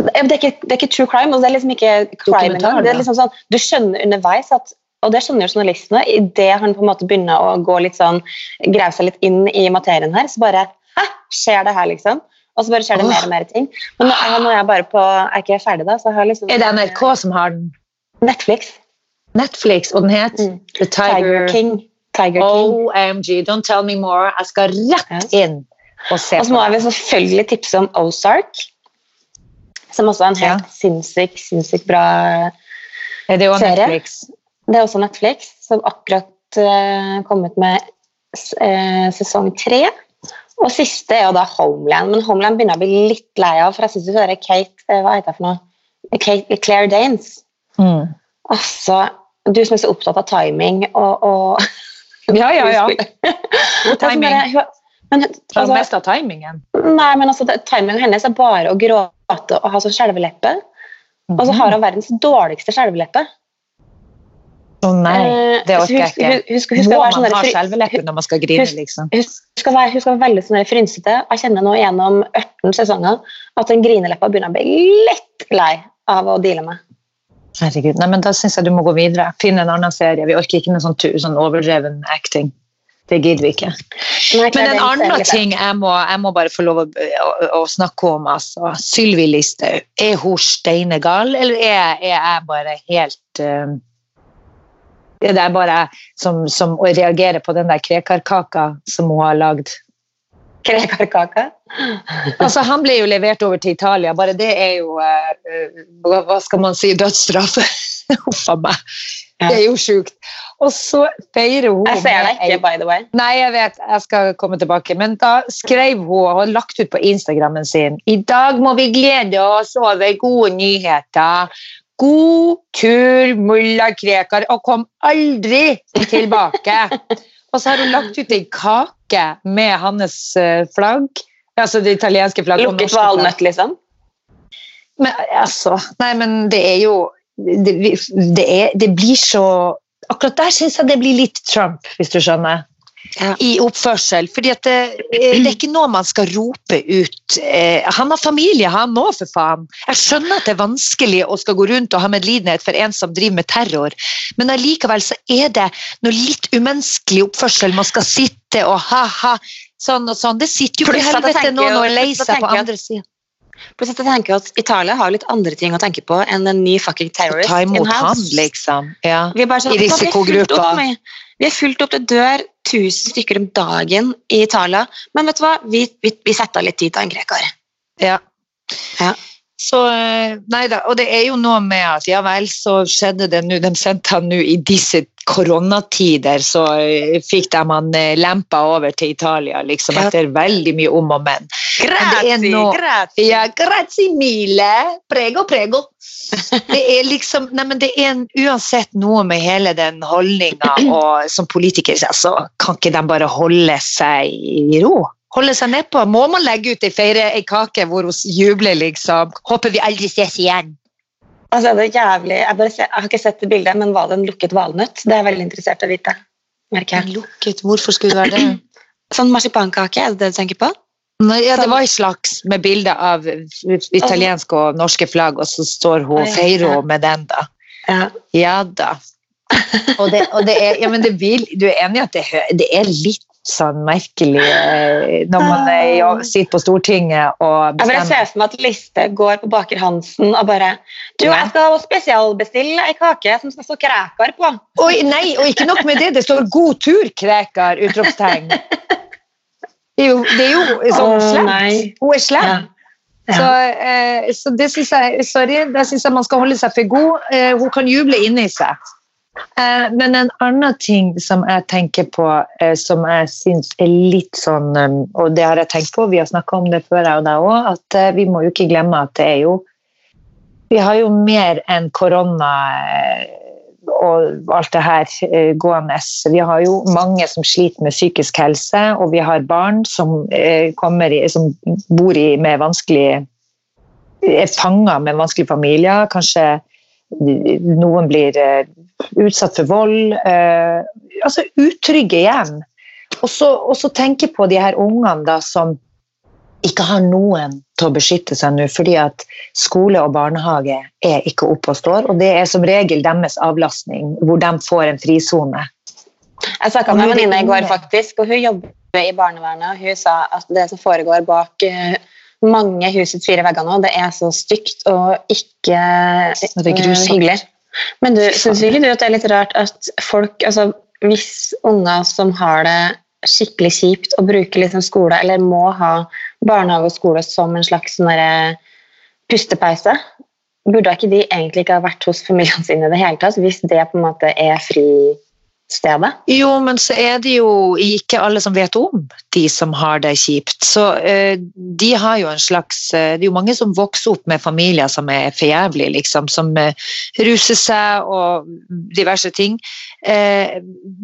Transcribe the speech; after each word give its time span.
Det 0.00 0.16
er 0.16 0.32
ikke, 0.32 0.56
det 0.64 0.72
er 0.72 0.78
ikke 0.80 0.92
true 0.94 1.06
crime, 1.06 1.34
og 1.36 1.42
det 1.42 1.50
er 1.50 1.56
liksom 1.58 1.72
ikke 1.76 1.94
crime 2.24 2.56
engang. 2.56 2.80
Det 2.84 2.92
er 2.92 2.98
liksom 2.98 3.18
sånn, 3.18 3.32
du 3.52 3.58
skjønner 3.60 4.00
underveis 4.06 4.48
at 4.54 4.72
og 5.00 5.14
det 5.14 5.22
skjønner 5.24 5.46
jo 5.46 5.54
journalistene, 5.54 6.02
idet 6.12 6.58
han 6.60 6.74
på 6.76 6.82
en 6.82 6.90
måte 6.90 7.06
begynner 7.08 7.40
å 7.40 7.54
gå 7.64 7.78
litt 7.80 7.96
sånn, 7.96 8.18
grave 8.66 8.92
seg 8.92 9.08
litt 9.08 9.22
inn 9.24 9.46
i 9.48 9.62
materien 9.72 10.12
her, 10.16 10.28
så 10.28 10.42
bare 10.42 10.66
Hæ, 10.98 11.04
skjer 11.32 11.64
det 11.64 11.72
her, 11.76 11.86
liksom? 11.86 12.18
Og 12.58 12.66
så 12.66 12.74
bare 12.74 12.84
skjer 12.84 12.98
det 13.00 13.06
oh. 13.06 13.12
mer 13.12 13.24
og 13.24 13.30
mer 13.30 13.44
ting. 13.48 13.68
Men 14.00 14.10
nå 14.10 14.16
er, 14.16 14.32
nå 14.42 14.50
er 14.50 14.56
jeg 14.58 14.68
bare 14.68 14.86
på 14.90 15.00
er 15.00 15.44
ikke 15.44 15.60
ferdig, 15.62 15.86
da. 15.88 15.96
Jeg 16.02 16.28
liksom 16.32 16.50
Er 16.50 16.60
det 16.60 16.70
NRK 16.76 17.02
som 17.22 17.32
har 17.32 17.54
den? 17.54 17.68
Netflix. 18.26 18.74
Netflix, 19.38 19.92
og 19.94 20.02
den 20.02 20.10
het 20.10 20.38
Mm. 20.38 20.60
The 20.74 20.86
Tiger 20.86 21.16
Tiger, 21.16 21.48
King. 21.48 21.70
Tiger 22.14 22.40
King. 22.40 22.74
OMG, 22.90 23.44
don't 23.46 23.62
tell 23.62 23.82
me 23.82 23.94
more. 23.94 24.32
Jeg 24.38 24.46
skal 24.46 24.74
rett 24.74 25.32
inn 25.32 25.66
og 26.10 26.18
se 26.18 26.38
Og 26.40 26.46
så 26.46 26.52
må 26.52 26.64
jeg 26.64 26.82
selvfølgelig 26.82 27.46
tipse 27.48 27.78
om 27.78 27.90
Ozark. 27.94 28.54
Som 29.92 30.08
også 30.08 30.24
er 30.24 30.28
en 30.28 30.36
helt 30.36 30.62
Ja. 30.62 30.70
sinnssykt, 30.70 31.38
sinnssykt 31.38 31.86
bra 31.86 32.50
serie. 33.28 33.38
det 33.38 33.46
jo 33.46 33.58
serie? 33.58 33.86
Netflix? 33.86 34.20
Det 34.66 34.76
er 34.76 34.82
også 34.82 34.98
Netflix, 34.98 35.50
som 35.66 35.80
akkurat 35.84 36.58
uh, 36.58 37.22
kom 37.26 37.44
ut 37.44 37.56
med 37.58 37.78
eh, 38.60 39.10
sesong 39.14 39.50
tre. 39.58 39.88
Og 40.60 40.70
siste 40.70 41.14
er 41.16 41.26
jo 41.26 41.32
da 41.32 41.44
Homeland, 41.44 42.10
men 42.10 42.22
Homeland 42.22 42.58
begynner 42.58 42.76
jeg 42.76 42.82
å 42.82 42.84
bli 42.84 43.08
litt 43.14 43.38
lei 43.40 43.56
av, 43.64 43.74
for 43.74 43.86
jeg 43.86 43.90
syns 43.94 44.06
du 44.06 44.12
hører 44.12 44.36
Kate 44.36 44.84
eh, 44.88 45.00
Hva 45.00 45.16
heter 45.16 45.32
det 45.32 45.36
for 45.38 45.46
noe? 45.46 45.58
Kate, 46.20 46.56
Claire 46.62 46.90
Danes. 46.90 47.44
Mm. 47.78 48.10
Altså, 48.50 49.00
du 49.50 49.60
som 49.64 49.76
er 49.76 49.82
så 49.84 49.90
opptatt 49.92 50.18
av 50.20 50.26
timing 50.30 50.84
og, 50.94 51.22
og 51.22 51.62
Ja, 52.40 52.50
ja, 52.54 52.66
ja. 52.70 52.84
God 52.94 53.96
Altså, 53.96 53.96
timing. 54.04 54.36
hun- 54.54 54.76
Men, 55.10 55.24
altså, 55.56 55.72
mest 55.74 55.94
av 55.96 56.04
timingen. 56.06 56.60
nei, 56.78 57.08
men 57.18 57.28
altså, 57.32 57.42
timingen 57.66 57.98
hennes 57.98 58.22
er 58.24 58.30
bare 58.38 58.70
å 58.70 58.76
gråte 58.78 59.56
og 59.58 59.70
ha 59.72 59.80
sånn 59.82 59.94
skjelveleppe. 59.96 60.52
Og 61.34 61.40
så 61.48 61.54
har 61.58 61.72
hun 61.74 61.82
verdens 61.82 62.06
dårligste 62.22 62.70
skjelveleppe. 62.74 63.24
Å 64.86 64.90
nei, 64.96 65.16
Eh, 65.20 65.64
det 65.66 65.74
så 65.76 65.82
orker 65.82 65.98
jeg 65.98 66.12
ikke. 66.14 66.54
husk 66.54 66.70
Må 66.72 66.84
sånn 66.86 66.94
man 67.18 67.26
der 67.26 67.34
ha 67.36 67.42
skjelveleppe 67.44 68.02
når 68.06 68.14
man 68.16 68.24
skal 68.24 68.38
grine, 68.40 68.64
liksom? 68.78 69.10
Hun 69.12 69.24
skal 69.60 69.74
være, 69.76 69.90
hun 69.92 70.00
skal 70.04 70.14
være 70.14 70.22
veldig 70.28 70.44
sånn 70.46 70.64
frynsete. 70.70 71.16
Jeg 71.34 71.42
kjenner 71.42 71.66
nå 71.66 71.74
gjennom 71.76 72.22
18 72.38 72.72
sesonger 72.78 73.18
at 73.60 73.66
den 73.74 73.82
grineleppa 73.84 74.30
begynner 74.30 74.48
å 74.48 74.56
bli 74.56 74.86
litt 75.10 75.46
lei 75.50 75.74
av 76.08 76.30
å 76.32 76.38
deale 76.40 76.62
med. 76.64 76.78
Herregud, 77.60 77.98
nei, 78.00 78.08
men 78.08 78.24
Da 78.24 78.32
syns 78.36 78.56
jeg 78.56 78.66
du 78.66 78.72
må 78.74 78.84
gå 78.86 78.94
videre. 78.96 79.30
Finne 79.42 79.64
en 79.64 79.72
annen 79.72 79.92
serie. 79.94 80.26
Vi 80.28 80.36
orker 80.38 80.60
ikke 80.60 80.72
med 80.74 80.84
sånn, 80.84 80.96
sånn 80.96 81.38
overdreven 81.40 82.00
acting. 82.12 82.50
Det 83.10 83.18
gidder 83.18 83.42
vi 83.42 83.50
ikke. 83.50 83.70
Nei, 84.38 84.50
Men 84.54 84.68
en 84.70 84.76
er 84.76 84.84
annen 84.86 85.24
ting 85.26 85.54
jeg 85.56 85.76
må, 85.80 85.90
jeg 85.90 86.22
må 86.22 86.30
bare 86.36 86.52
få 86.54 86.62
lov 86.62 86.84
å, 86.84 86.86
å, 86.86 87.30
å 87.58 87.62
snakke 87.68 88.12
om. 88.14 88.28
altså. 88.30 88.70
Sylvi 88.78 89.26
Listhaug. 89.32 89.86
Er 90.00 90.18
hun 90.22 90.38
steinegal, 90.38 91.34
eller 91.34 91.58
er, 91.58 91.98
er 91.98 92.14
jeg 92.14 92.44
bare 92.46 92.76
helt 92.86 93.42
uh, 93.42 93.74
Er 95.20 95.36
det 95.36 95.48
bare 95.52 95.80
jeg 95.80 96.04
som, 96.22 96.44
som 96.48 96.78
reagerer 96.78 97.42
på 97.44 97.56
den 97.56 97.68
der 97.68 97.82
krekarkaka 97.82 98.70
som 98.88 99.10
hun 99.10 99.24
har 99.26 99.40
lagd? 99.42 99.74
Krekarkaka. 100.66 101.50
Altså, 102.42 102.64
Han 102.66 102.82
ble 102.82 102.96
jo 102.98 103.06
levert 103.06 103.42
over 103.46 103.60
til 103.62 103.76
Italia. 103.76 104.10
Bare 104.18 104.34
det 104.34 104.50
er 104.50 104.72
jo 104.80 104.96
hva 104.98 106.22
hva 106.26 106.38
skal 106.42 106.62
man 106.64 106.74
si 106.74 106.92
dødsstraff. 106.98 107.60
Huff 108.24 108.48
a 108.50 108.56
meg. 108.58 108.78
Det 109.40 109.54
er 109.54 109.62
jo 109.64 109.76
sjukt. 109.78 110.16
Og 110.60 110.72
så 110.74 111.06
feirer 111.32 111.70
hun 111.72 111.86
Jeg 111.88 112.02
ser 112.02 112.26
deg 112.26 112.40
ikke, 112.44 112.58
by 112.60 112.80
the 112.80 112.88
way. 112.88 113.06
Nei, 113.16 113.30
jeg 113.38 113.52
vet, 113.54 113.78
jeg 113.80 114.04
skal 114.04 114.34
komme 114.40 114.58
tilbake. 114.60 114.96
Men 114.98 115.16
da 115.20 115.40
skrev 115.52 116.02
hun 116.02 116.26
og 116.26 116.42
har 116.42 116.52
lagt 116.52 116.80
ut 116.82 116.90
på 116.92 117.00
Instagrammen 117.12 117.64
sin 117.64 117.96
I 118.10 118.18
dag 118.28 118.60
må 118.60 118.74
vi 118.76 118.90
glede 118.92 119.40
oss 119.40 119.72
over 119.80 120.18
gode 120.20 120.52
nyheter. 120.58 121.62
God 122.00 122.60
tur, 122.76 123.34
mulla 123.36 123.90
Krekar, 123.96 124.46
og 124.52 124.62
kom 124.64 124.86
aldri 125.04 125.78
tilbake. 126.08 126.78
og 127.52 127.60
så 127.60 127.72
har 127.72 127.82
hun 127.82 127.92
lagt 127.92 128.18
ut 128.18 128.32
ei 128.34 128.44
kake 128.54 129.24
med 129.44 129.74
hans 129.82 130.16
eh, 130.38 130.66
flagg. 130.74 131.22
Altså 131.60 131.82
det 131.84 131.96
italienske 131.98 132.44
flagget. 132.46 132.70
Lukket 132.70 132.94
valnøtt, 132.94 133.42
liksom. 133.44 133.76
Men 135.00 135.16
altså 135.32 135.78
Nei, 136.00 136.12
men 136.20 136.50
det 136.52 136.60
er 136.74 136.78
jo 136.82 137.10
Det, 137.40 137.72
det, 138.36 138.44
er, 138.44 138.74
det 138.76 138.90
blir 138.92 139.16
så 139.16 139.44
Akkurat 140.12 140.36
der 140.36 140.50
syns 140.52 140.76
jeg 140.76 140.90
det 140.90 140.98
blir 141.00 141.16
litt 141.16 141.38
Trump, 141.48 141.86
hvis 141.96 142.10
du 142.12 142.18
skjønner. 142.20 142.64
Ja. 143.18 143.34
I 143.42 143.58
oppførsel. 143.58 144.28
fordi 144.30 144.52
at 144.52 144.62
det, 144.62 144.76
det 145.10 145.30
er 145.40 145.48
ikke 145.50 145.70
noe 145.72 145.88
man 145.90 146.06
skal 146.06 146.30
rope 146.30 146.78
ut. 146.86 147.38
Eh, 147.42 147.82
han 147.82 148.12
har 148.12 148.20
familie, 148.20 148.70
han 148.70 148.94
òg, 148.94 149.10
for 149.18 149.32
faen. 149.34 149.66
Jeg 149.88 149.98
skjønner 149.98 150.36
at 150.38 150.46
det 150.46 150.54
er 150.54 150.60
vanskelig 150.60 151.24
å 151.26 151.38
skal 151.40 151.58
gå 151.58 151.66
rundt 151.72 151.96
og 151.96 152.04
ha 152.04 152.10
medlidenhet 152.12 152.62
for 152.62 152.78
en 152.78 152.94
som 152.94 153.14
driver 153.16 153.40
med 153.40 153.48
terror, 153.50 153.96
men 154.38 154.54
allikevel 154.54 155.02
så 155.02 155.18
er 155.32 155.50
det 155.56 155.68
noe 156.06 156.14
litt 156.14 156.50
umenneskelig 156.54 157.26
oppførsel. 157.26 157.74
Man 157.74 157.88
skal 157.88 158.06
sitte 158.06 158.62
og 158.68 158.78
ha-ha, 158.90 159.36
sånn 159.80 160.08
og 160.10 160.18
sånn. 160.18 160.38
Det 160.38 160.50
sitter 160.50 160.84
jo 160.84 160.92
for 160.92 160.98
Pluss 160.98 161.10
helvete 161.10 161.54
noen 161.56 161.80
og 161.80 161.88
er 161.88 161.96
lei 161.96 162.10
seg 162.14 162.38
på 162.38 162.52
andre 162.54 162.78
sida. 162.78 163.06
Plutselig 163.76 164.06
tenker 164.06 164.32
jeg 164.32 164.40
at 164.40 164.60
Italia 164.60 164.94
har 164.96 165.10
litt 165.12 165.26
andre 165.32 165.52
ting 165.58 165.74
å 165.76 165.80
tenke 165.80 166.00
på 166.06 166.22
enn 166.22 166.48
en 166.48 166.62
ny 166.64 166.78
fucking 166.80 167.10
terrorist 167.16 167.50
Ta 167.50 167.60
imot 167.66 167.90
han, 167.90 168.22
liksom. 168.36 168.94
Ja. 169.04 169.26
Vi 169.36 169.44
er 169.44 169.50
bare 169.50 169.64
sånn, 169.66 169.74
I 169.76 169.82
"Vet 169.82 169.84
vi 169.84 169.90
er 169.90 169.98
fulgt 169.98 170.32
risikogruppa." 170.32 170.70
opp 171.84 171.92
det 171.96 172.00
dør 172.08 172.42
1000 172.70 173.12
stykker 173.12 173.40
om 173.40 173.48
dagen 173.56 174.12
i 174.32 174.42
Italia. 174.42 174.86
Men 175.14 175.30
vet 175.30 175.40
du 175.40 175.44
hva, 175.46 175.56
vi, 175.64 175.84
vi, 176.02 176.14
vi 176.24 176.36
setter 176.36 176.62
av 176.62 176.68
litt 176.68 176.78
tid 176.80 176.94
til 176.94 177.06
en 177.06 177.12
greker. 177.12 177.50
Ja. 178.00 178.18
Ja. 179.00 179.14
Så, 179.60 179.82
eh, 179.92 180.38
nei 180.48 180.62
da, 180.72 180.78
og 180.88 180.96
det 180.96 181.04
er 181.12 181.26
jo 181.26 181.34
noe 181.36 181.58
med 181.60 181.82
at 181.84 182.06
ja 182.08 182.22
vel, 182.24 182.46
så 182.48 182.78
skjedde 182.88 183.26
det 183.28 183.42
nå. 183.44 183.58
De 183.60 183.70
sendte 183.76 184.14
han 184.16 184.30
nå 184.30 184.38
i 184.40 184.54
disse 184.56 185.02
koronatider, 185.28 186.40
så 186.42 186.62
eh, 186.80 187.18
fikk 187.20 187.50
de 187.52 187.60
han 187.68 187.90
eh, 187.94 188.14
lempa 188.16 188.62
over 188.72 188.94
til 188.96 189.12
Italia, 189.12 189.60
liksom, 189.68 189.98
etter 190.00 190.30
veldig 190.32 190.74
mye 190.80 190.94
om 190.96 191.12
og 191.12 191.26
men. 191.28 191.50
Grazie, 191.80 192.38
men 192.38 192.46
noe- 192.56 192.72
grazie. 192.78 193.26
Ja, 193.28 193.44
grazie 193.56 194.08
mille, 194.16 194.72
prego, 195.12 195.44
prego. 195.44 195.84
Det 196.70 196.80
er 196.96 197.04
liksom, 197.10 197.50
nei, 197.52 197.64
men 197.68 197.78
det 197.82 197.92
er 197.98 198.14
en, 198.14 198.24
uansett 198.40 198.88
noe 198.96 199.24
med 199.28 199.44
hele 199.44 199.74
den 199.76 200.00
holdninga, 200.06 200.76
og 200.88 201.28
som 201.30 201.48
politiker 201.50 202.00
så 202.00 202.32
kan 202.62 202.80
ikke 202.80 202.94
de 202.96 203.04
bare 203.12 203.28
holde 203.28 203.76
seg 203.84 204.30
i 204.32 204.80
ro? 204.82 205.02
Holde 205.34 205.54
seg 205.54 205.70
nedpå? 205.70 206.02
Må 206.10 206.24
man 206.32 206.42
legge 206.42 206.74
ut 206.74 206.84
ei 206.86 206.90
feire, 206.90 207.28
ei 207.36 207.44
kake 207.46 207.86
hvor 207.90 208.08
hun 208.08 208.16
jubler, 208.34 208.74
liksom? 208.78 209.30
Håper 209.46 209.74
vi 209.74 209.82
aldri 209.86 210.10
ses 210.10 210.38
igjen. 210.42 210.74
Altså, 211.50 211.74
det 211.78 211.88
er 211.88 211.98
jævlig. 211.98 212.36
Jeg, 212.38 212.72
ser, 212.74 212.84
jeg 212.86 212.94
har 212.94 213.06
ikke 213.06 213.22
sett 213.22 213.40
det 213.42 213.50
bildet, 213.50 213.78
men 213.78 213.94
var 213.94 214.10
det 214.10 214.18
en 214.18 214.26
lukket 214.26 214.54
valnøtt? 214.54 215.02
Det 215.04 215.14
er 215.14 215.22
jeg 215.22 215.28
veldig 215.30 215.46
interessert 215.46 215.82
i 215.82 215.88
å 215.88 215.90
vite. 215.90 216.14
Merker 216.74 217.00
jeg. 217.00 217.16
Lukket, 217.18 217.62
hvorfor 217.66 217.94
skulle 217.94 218.14
det 218.14 218.22
være 218.22 218.38
det? 218.38 218.80
Sånn 219.16 219.32
marsipankake, 219.34 220.02
er 220.02 220.14
det 220.14 220.22
det 220.22 220.34
du 220.34 220.38
tenker 220.38 220.58
på? 220.60 220.70
Nei, 221.20 221.40
ja, 221.44 221.58
det 221.60 221.66
var 221.68 221.84
en 221.84 221.90
slags 221.90 222.38
med 222.48 222.62
bilde 222.64 222.92
av 222.94 223.26
italienske 223.28 224.56
og 224.56 224.78
norske 224.78 225.08
flagg, 225.10 225.40
og 225.42 225.48
så 225.50 225.66
står 225.68 226.06
hun 226.08 226.22
og 226.22 226.30
feirer 226.32 226.78
hun 226.78 226.86
med 226.88 227.02
den, 227.04 227.26
da. 227.28 227.44
Ja. 227.90 228.04
Ja 228.36 228.58
da. 228.64 228.94
Og 230.00 230.12
det, 230.12 230.20
og 230.30 230.44
det 230.46 230.54
er, 230.54 230.76
ja, 230.78 230.86
men 230.88 231.02
det 231.02 231.16
vil, 231.18 231.42
du 231.58 231.64
er 231.66 231.80
enig 231.82 231.98
i 231.98 232.02
at 232.04 232.12
det, 232.14 232.22
det 232.60 232.68
er 232.70 232.86
litt 232.86 233.24
sånn 233.50 233.82
merkelig 233.86 234.40
eh, 234.42 235.26
når 235.30 235.44
man 235.44 235.68
ja, 235.96 236.10
sitter 236.26 236.50
på 236.54 236.60
Stortinget 236.62 237.42
og 237.42 237.80
Jeg 237.80 237.90
bare 237.90 238.06
ser 238.08 238.28
for 238.30 238.42
meg 238.42 238.54
at 238.54 238.64
Liste 238.64 239.06
går 239.20 239.42
på 239.42 239.50
Baker 239.52 239.82
Hansen 239.82 240.30
og 240.30 240.42
bare 240.48 240.72
Du, 241.20 241.26
jeg 241.26 241.50
skal 241.52 241.78
spesialbestille 241.82 242.86
ei 242.88 242.96
kake 242.98 243.38
som 243.42 243.52
skal 243.52 243.66
stå 243.66 243.78
krekar 243.80 244.34
på. 244.38 244.52
Oi, 244.86 245.02
nei, 245.06 245.34
og 245.36 245.50
ikke 245.50 245.66
nok 245.68 245.82
med 245.88 246.00
det, 246.00 246.14
det 246.16 246.24
står 246.24 246.46
'God 246.48 246.80
tur, 246.80 247.10
Krekar!' 247.20 247.82
utropstegn. 247.88 248.48
Det 250.00 250.06
er 250.06 250.12
jo, 250.14 250.20
det 250.24 250.44
er 250.46 250.52
jo 250.54 250.92
sånn 250.96 251.18
slemt. 251.20 251.98
Hun 252.00 252.14
er 252.16 252.22
slem. 252.24 252.46
Ja. 252.48 253.34
Så, 253.36 253.48
eh, 253.86 254.30
så 254.34 254.52
det 254.56 254.70
syns 254.72 254.90
jeg 254.94 255.26
Sorry, 255.28 255.58
det 255.74 255.84
syns 255.86 256.06
jeg 256.06 256.14
man 256.14 256.24
skal 256.26 256.40
holde 256.42 256.56
seg 256.58 256.72
for 256.74 256.88
god. 256.90 257.26
Eh, 257.36 257.52
hun 257.58 257.70
kan 257.74 257.88
juble 257.90 258.16
inni 258.24 258.46
seg. 258.50 258.90
Eh, 259.38 259.92
men 259.92 260.14
en 260.14 260.30
annen 260.38 260.74
ting 260.80 261.12
som 261.20 261.44
jeg 261.48 261.66
tenker 261.70 262.08
på, 262.14 262.26
eh, 262.60 262.74
som 262.74 263.04
jeg 263.06 263.28
syns 263.30 263.70
er 263.78 263.86
litt 263.86 264.34
sånn 264.36 264.72
eh, 264.76 264.96
Og 265.22 265.36
det 265.36 265.44
har 265.46 265.60
jeg 265.60 265.70
tenkt 265.70 265.94
på, 265.94 266.08
vi 266.10 266.18
har 266.18 266.26
snakka 266.26 266.58
om 266.58 266.70
det 266.72 266.82
før, 266.88 267.04
jeg 267.06 267.22
og 267.22 267.28
deg 267.28 267.46
òg, 267.46 267.68
at 267.74 267.98
eh, 267.98 268.10
vi 268.16 268.26
må 268.26 268.42
jo 268.42 268.50
ikke 268.50 268.70
glemme 268.72 269.04
at 269.06 269.14
det 269.20 269.28
er 269.28 269.38
jo 269.44 269.60
Vi 270.70 270.78
har 270.78 270.98
jo 270.98 271.10
mer 271.10 271.62
enn 271.70 271.90
korona 271.90 272.50
og 273.90 274.52
alt 274.54 274.70
det 274.72 274.82
her 274.84 275.06
gående. 275.58 275.96
Vi 276.30 276.38
har 276.38 276.60
jo 276.62 276.76
mange 276.94 277.26
som 277.26 277.42
sliter 277.42 277.82
med 277.82 277.90
psykisk 277.90 278.38
helse, 278.38 278.78
og 279.02 279.10
vi 279.10 279.18
har 279.18 279.42
barn 279.48 279.82
som, 279.84 280.28
kommer 280.78 281.10
som 281.28 281.50
bor 281.90 282.14
i, 282.16 282.36
med 282.38 282.62
vanskelig 282.62 283.26
er 284.22 284.46
fanga 284.54 285.00
med 285.02 285.18
vanskelige 285.18 285.50
familier. 285.50 286.06
Kanskje 286.12 286.60
noen 287.18 288.06
blir 288.06 288.38
utsatt 289.16 289.56
for 289.60 289.70
vold. 289.70 290.12
eh, 290.24 290.80
altså 291.24 291.44
utrygge 291.60 292.24
hjem. 292.24 292.60
Og 293.20 293.28
så, 293.28 293.88
tenke 293.94 294.30
på 294.32 294.46
de 294.48 294.58
her 294.60 294.78
ungene 294.78 295.24
da, 295.26 295.40
som 295.44 295.76
ikke 296.66 296.84
har 296.84 297.00
noen 297.04 297.58
til 297.80 297.88
å 297.88 297.94
beskytte 297.94 298.36
seg 298.36 298.54
nå, 298.56 298.66
fordi 298.72 298.96
at 299.00 299.24
skole 299.56 300.00
og 300.00 300.12
barnehage 300.16 300.76
er 301.04 301.28
ikke 301.28 301.48
oppe 301.48 301.72
og 301.72 301.78
står. 301.78 302.08
Og 302.12 302.20
det 302.20 302.30
er 302.36 302.48
som 302.48 302.64
regel 302.66 303.02
deres 303.04 303.38
avlastning, 303.40 304.14
hvor 304.20 304.40
de 304.40 304.52
får 304.66 304.84
en 304.90 305.00
frisone. 305.00 305.64
Jeg 306.44 306.72
snakka 306.72 306.96
med 306.96 307.06
en 307.06 307.14
venninne 307.14 307.42
i 307.42 307.48
går, 307.48 307.66
faktisk, 307.68 308.20
og 308.20 308.32
hun 308.32 308.40
jobber 308.40 309.00
i 309.00 309.12
barnevernet. 309.16 309.74
og 309.74 309.84
Hun 309.84 309.96
sa 309.96 310.22
at 310.36 310.48
det 310.52 310.68
som 310.72 310.80
foregår 310.80 311.24
bak 311.28 311.64
eh, 311.66 311.96
mange 312.44 312.92
husets 312.94 313.28
fire 313.28 313.44
vegger 313.44 313.66
nå, 313.66 313.80
det 313.84 313.92
er 313.96 314.12
så 314.16 314.30
stygt 314.32 314.86
og 314.88 315.32
ikke 315.32 315.76
eh, 315.76 317.04
hyggelig. 317.08 317.40
Men 318.04 318.16
du, 318.18 318.22
syns 318.34 318.62
ikke 318.66 318.82
du 318.82 318.88
at 318.90 319.02
det 319.02 319.08
er 319.08 319.14
litt 319.14 319.28
rart 319.30 319.54
at 319.58 319.92
folk 320.02 320.42
altså 320.46 320.70
Hvis 321.00 321.54
unger 321.64 322.02
som 322.04 322.32
har 322.36 322.66
det 322.66 322.80
skikkelig 323.24 323.70
kjipt 323.72 324.16
og 324.20 324.26
bruker 324.28 324.60
liksom 324.60 324.82
skole, 324.84 325.16
eller 325.16 325.40
må 325.40 325.70
ha 325.76 326.02
barnehage 326.44 326.90
og 326.90 326.92
skole 326.92 327.22
som 327.24 327.56
en 327.56 327.64
slags 327.64 327.96
sånn 327.96 328.56
pustepause, 329.32 329.94
burde 330.68 330.92
ikke 330.92 331.08
de 331.08 331.22
egentlig 331.22 331.64
ikke 331.64 331.78
ha 331.78 331.84
vært 331.84 332.04
hos 332.08 332.20
familiene 332.26 332.66
sine 332.66 332.88
i 332.88 332.92
det 332.92 333.00
hele 333.00 333.20
tatt, 333.20 333.40
hvis 333.40 333.62
det 333.64 333.80
på 333.92 333.96
en 333.96 334.06
måte 334.10 334.32
er 334.36 334.60
fristedet? 335.70 336.12
Jo, 336.26 336.60
men 336.60 336.78
så 336.78 336.94
er 336.94 337.18
det 337.18 337.36
jo 337.38 337.76
ikke 337.78 338.20
alle 338.20 338.40
som 338.40 338.54
vet 338.54 338.76
om 338.76 339.08
de 339.34 339.48
som 339.48 339.72
har 339.72 340.00
det 340.00 340.16
kjipt. 340.16 340.64
Så 340.64 340.94
uh, 340.98 341.36
de 341.78 341.94
har 341.94 342.18
jo 342.18 342.28
en 342.28 342.38
slags 342.38 342.92
uh, 342.94 343.16
Det 343.18 343.22
er 343.22 343.28
jo 343.30 343.32
mange 343.32 343.54
som 343.54 343.74
vokser 343.74 344.12
opp 344.12 344.26
med 344.26 344.40
familier 344.40 344.88
som 344.88 345.08
er 345.08 345.30
for 345.30 345.46
jævlig, 345.46 345.90
liksom. 345.94 346.28
Som 346.28 346.56
uh, 346.56 346.72
ruser 347.18 347.54
seg 347.54 348.02
og 348.04 348.46
diverse 348.96 349.30
ting. 349.30 349.58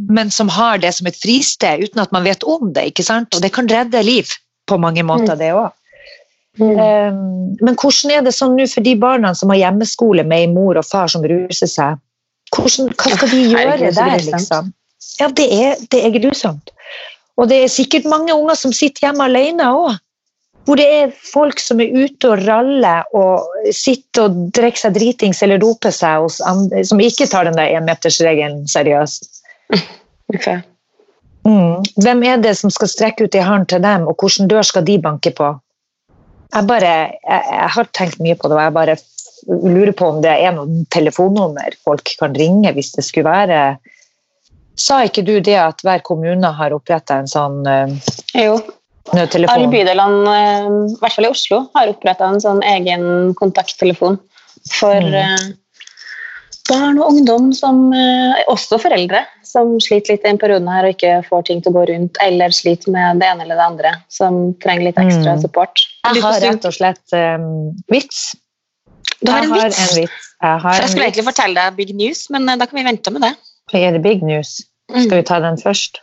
Men 0.08 0.30
som 0.30 0.48
har 0.48 0.78
det 0.78 0.92
som 0.94 1.06
et 1.06 1.16
fristed 1.16 1.82
uten 1.84 2.00
at 2.00 2.12
man 2.12 2.24
vet 2.24 2.44
om 2.44 2.72
det, 2.72 2.86
ikke 2.90 3.04
sant? 3.04 3.34
Og 3.34 3.42
det 3.42 3.52
kan 3.52 3.68
redde 3.68 4.02
liv 4.02 4.30
på 4.66 4.78
mange 4.80 5.04
måter, 5.06 5.36
det 5.36 5.52
òg. 5.54 5.74
Mm. 6.56 7.58
men 7.60 7.74
hvordan 7.76 8.14
er 8.14 8.22
det 8.24 8.30
sånn 8.32 8.54
nå 8.56 8.64
for 8.72 8.80
de 8.80 8.94
barna 8.96 9.34
som 9.36 9.50
har 9.52 9.58
hjemmeskole 9.60 10.22
med 10.24 10.46
en 10.46 10.54
mor 10.56 10.78
og 10.80 10.86
far 10.88 11.10
som 11.12 11.26
ruser 11.28 11.68
seg? 11.68 11.98
Hvordan, 12.56 12.90
hva 12.96 13.12
skal 13.12 13.30
vi 13.32 13.42
gjøre 13.50 13.76
Herregud, 13.76 13.98
der, 14.00 14.24
liksom? 14.30 14.72
Ja, 15.20 15.28
det 15.28 15.46
er, 15.52 15.76
det 15.92 16.02
er 16.06 16.18
grusomt. 16.18 16.72
Og 17.36 17.50
det 17.50 17.62
er 17.62 17.72
sikkert 17.72 18.08
mange 18.08 18.34
unger 18.34 18.56
som 18.58 18.72
sitter 18.74 19.08
hjemme 19.08 19.28
alene 19.28 19.70
òg. 19.72 20.02
hvor 20.66 20.80
det 20.80 20.86
er 20.90 21.12
folk 21.14 21.60
som 21.62 21.78
er 21.78 21.92
ute 21.94 22.26
og 22.26 22.40
raller 22.42 23.04
og 23.14 23.44
sitter 23.70 24.24
og 24.26 24.48
drikker 24.56 24.80
seg 24.80 24.96
dritings 24.96 25.42
eller 25.46 25.60
roper 25.62 25.94
seg 25.94 26.26
andre, 26.42 26.82
som 26.82 26.98
ikke 26.98 27.28
tar 27.30 27.46
den 27.46 27.54
der 27.54 27.76
énmetersregelen 27.78 28.66
seriøst. 28.70 29.30
Okay. 30.34 30.58
Mm. 31.46 31.84
Hvem 32.02 32.22
er 32.26 32.40
det 32.42 32.56
som 32.58 32.72
skal 32.74 32.88
strekke 32.90 33.28
ut 33.28 33.36
i 33.38 33.42
hånd 33.46 33.68
til 33.70 33.78
dem, 33.84 34.08
og 34.10 34.18
hvilken 34.18 34.48
dør 34.50 34.66
skal 34.66 34.82
de 34.82 34.96
banke 34.98 35.30
på? 35.30 35.52
Jeg, 36.50 36.66
bare, 36.66 36.94
jeg, 37.22 37.44
jeg 37.52 37.68
har 37.76 37.86
tenkt 37.94 38.18
mye 38.18 38.34
på 38.34 38.50
det, 38.50 38.56
og 38.56 38.64
jeg 38.64 38.74
bare 38.74 38.96
lurer 39.48 39.92
på 39.92 40.06
om 40.08 40.22
det 40.24 40.32
er 40.32 40.52
noen 40.56 40.86
telefonnummer 40.94 41.76
folk 41.84 42.14
kan 42.20 42.34
ringe 42.34 42.72
hvis 42.76 42.92
det 42.96 43.04
skulle 43.04 43.28
være 43.30 43.60
Sa 44.76 44.98
ikke 45.08 45.22
du 45.24 45.40
det 45.40 45.54
at 45.56 45.80
hver 45.80 46.02
kommune 46.04 46.50
har 46.52 46.74
oppretta 46.76 47.14
en 47.22 47.28
sånn 47.30 47.62
uh, 47.64 47.88
Jo. 48.36 48.58
nødtelefon? 49.16 49.54
Alle 49.54 49.70
bydelene, 49.72 50.34
eh, 50.36 50.66
i 50.92 50.98
hvert 51.00 51.14
fall 51.16 51.24
i 51.24 51.30
Oslo, 51.32 51.62
har 51.78 51.88
oppretta 51.94 52.26
en 52.28 52.42
sånn 52.44 52.60
egen 52.74 53.32
kontakttelefon 53.40 54.18
for 54.68 55.00
Mm. 55.00 55.14
eh, 55.14 55.46
barn 56.68 56.98
og 56.98 57.08
ungdom, 57.14 57.52
som, 57.54 57.92
eh, 57.94 58.42
også 58.52 58.76
foreldre, 58.82 59.24
som 59.44 59.78
sliter 59.80 60.12
litt 60.12 60.24
i 60.26 60.28
en 60.34 60.38
periode 60.38 60.68
her 60.68 60.84
og 60.84 60.92
ikke 60.96 61.24
får 61.24 61.44
ting 61.46 61.62
til 61.62 61.72
å 61.72 61.76
gå 61.78 61.88
rundt, 61.94 62.16
eller 62.20 62.48
sliter 62.52 62.90
med 62.92 63.20
det 63.20 63.28
ene 63.30 63.42
eller 63.46 63.56
det 63.56 63.68
andre, 63.70 63.92
som 64.10 64.52
trenger 64.60 64.84
litt 64.90 64.96
ekstra 65.00 65.36
Mm. 65.36 65.40
support. 65.40 65.86
Jeg 66.12 66.20
har 66.22 66.40
rett 66.40 66.64
og 66.66 66.72
slett 66.74 67.12
um, 67.14 67.72
vits. 67.88 68.34
Du 69.22 69.30
har 69.32 69.42
jeg 69.42 69.48
en 69.48 69.54
har 69.56 69.68
vits? 69.68 69.82
en 69.82 70.00
vits. 70.02 70.26
Jeg 70.42 70.60
har 70.62 70.80
jeg 70.82 70.92
skulle 70.92 71.06
egentlig 71.08 71.24
fortelle 71.26 71.62
deg 71.62 71.78
big 71.78 71.94
news, 71.96 72.26
men 72.34 72.48
eh, 72.48 72.58
da 72.60 72.68
kan 72.68 72.78
vi 72.80 72.84
vente 72.86 73.12
med 73.14 73.24
det. 73.24 73.32
Er 73.74 73.96
det 73.96 74.02
big 74.04 74.22
news? 74.22 74.60
Mm. 74.92 75.06
Skal 75.06 75.16
vi 75.18 75.26
ta 75.26 75.40
den 75.42 75.56
først? 75.60 76.02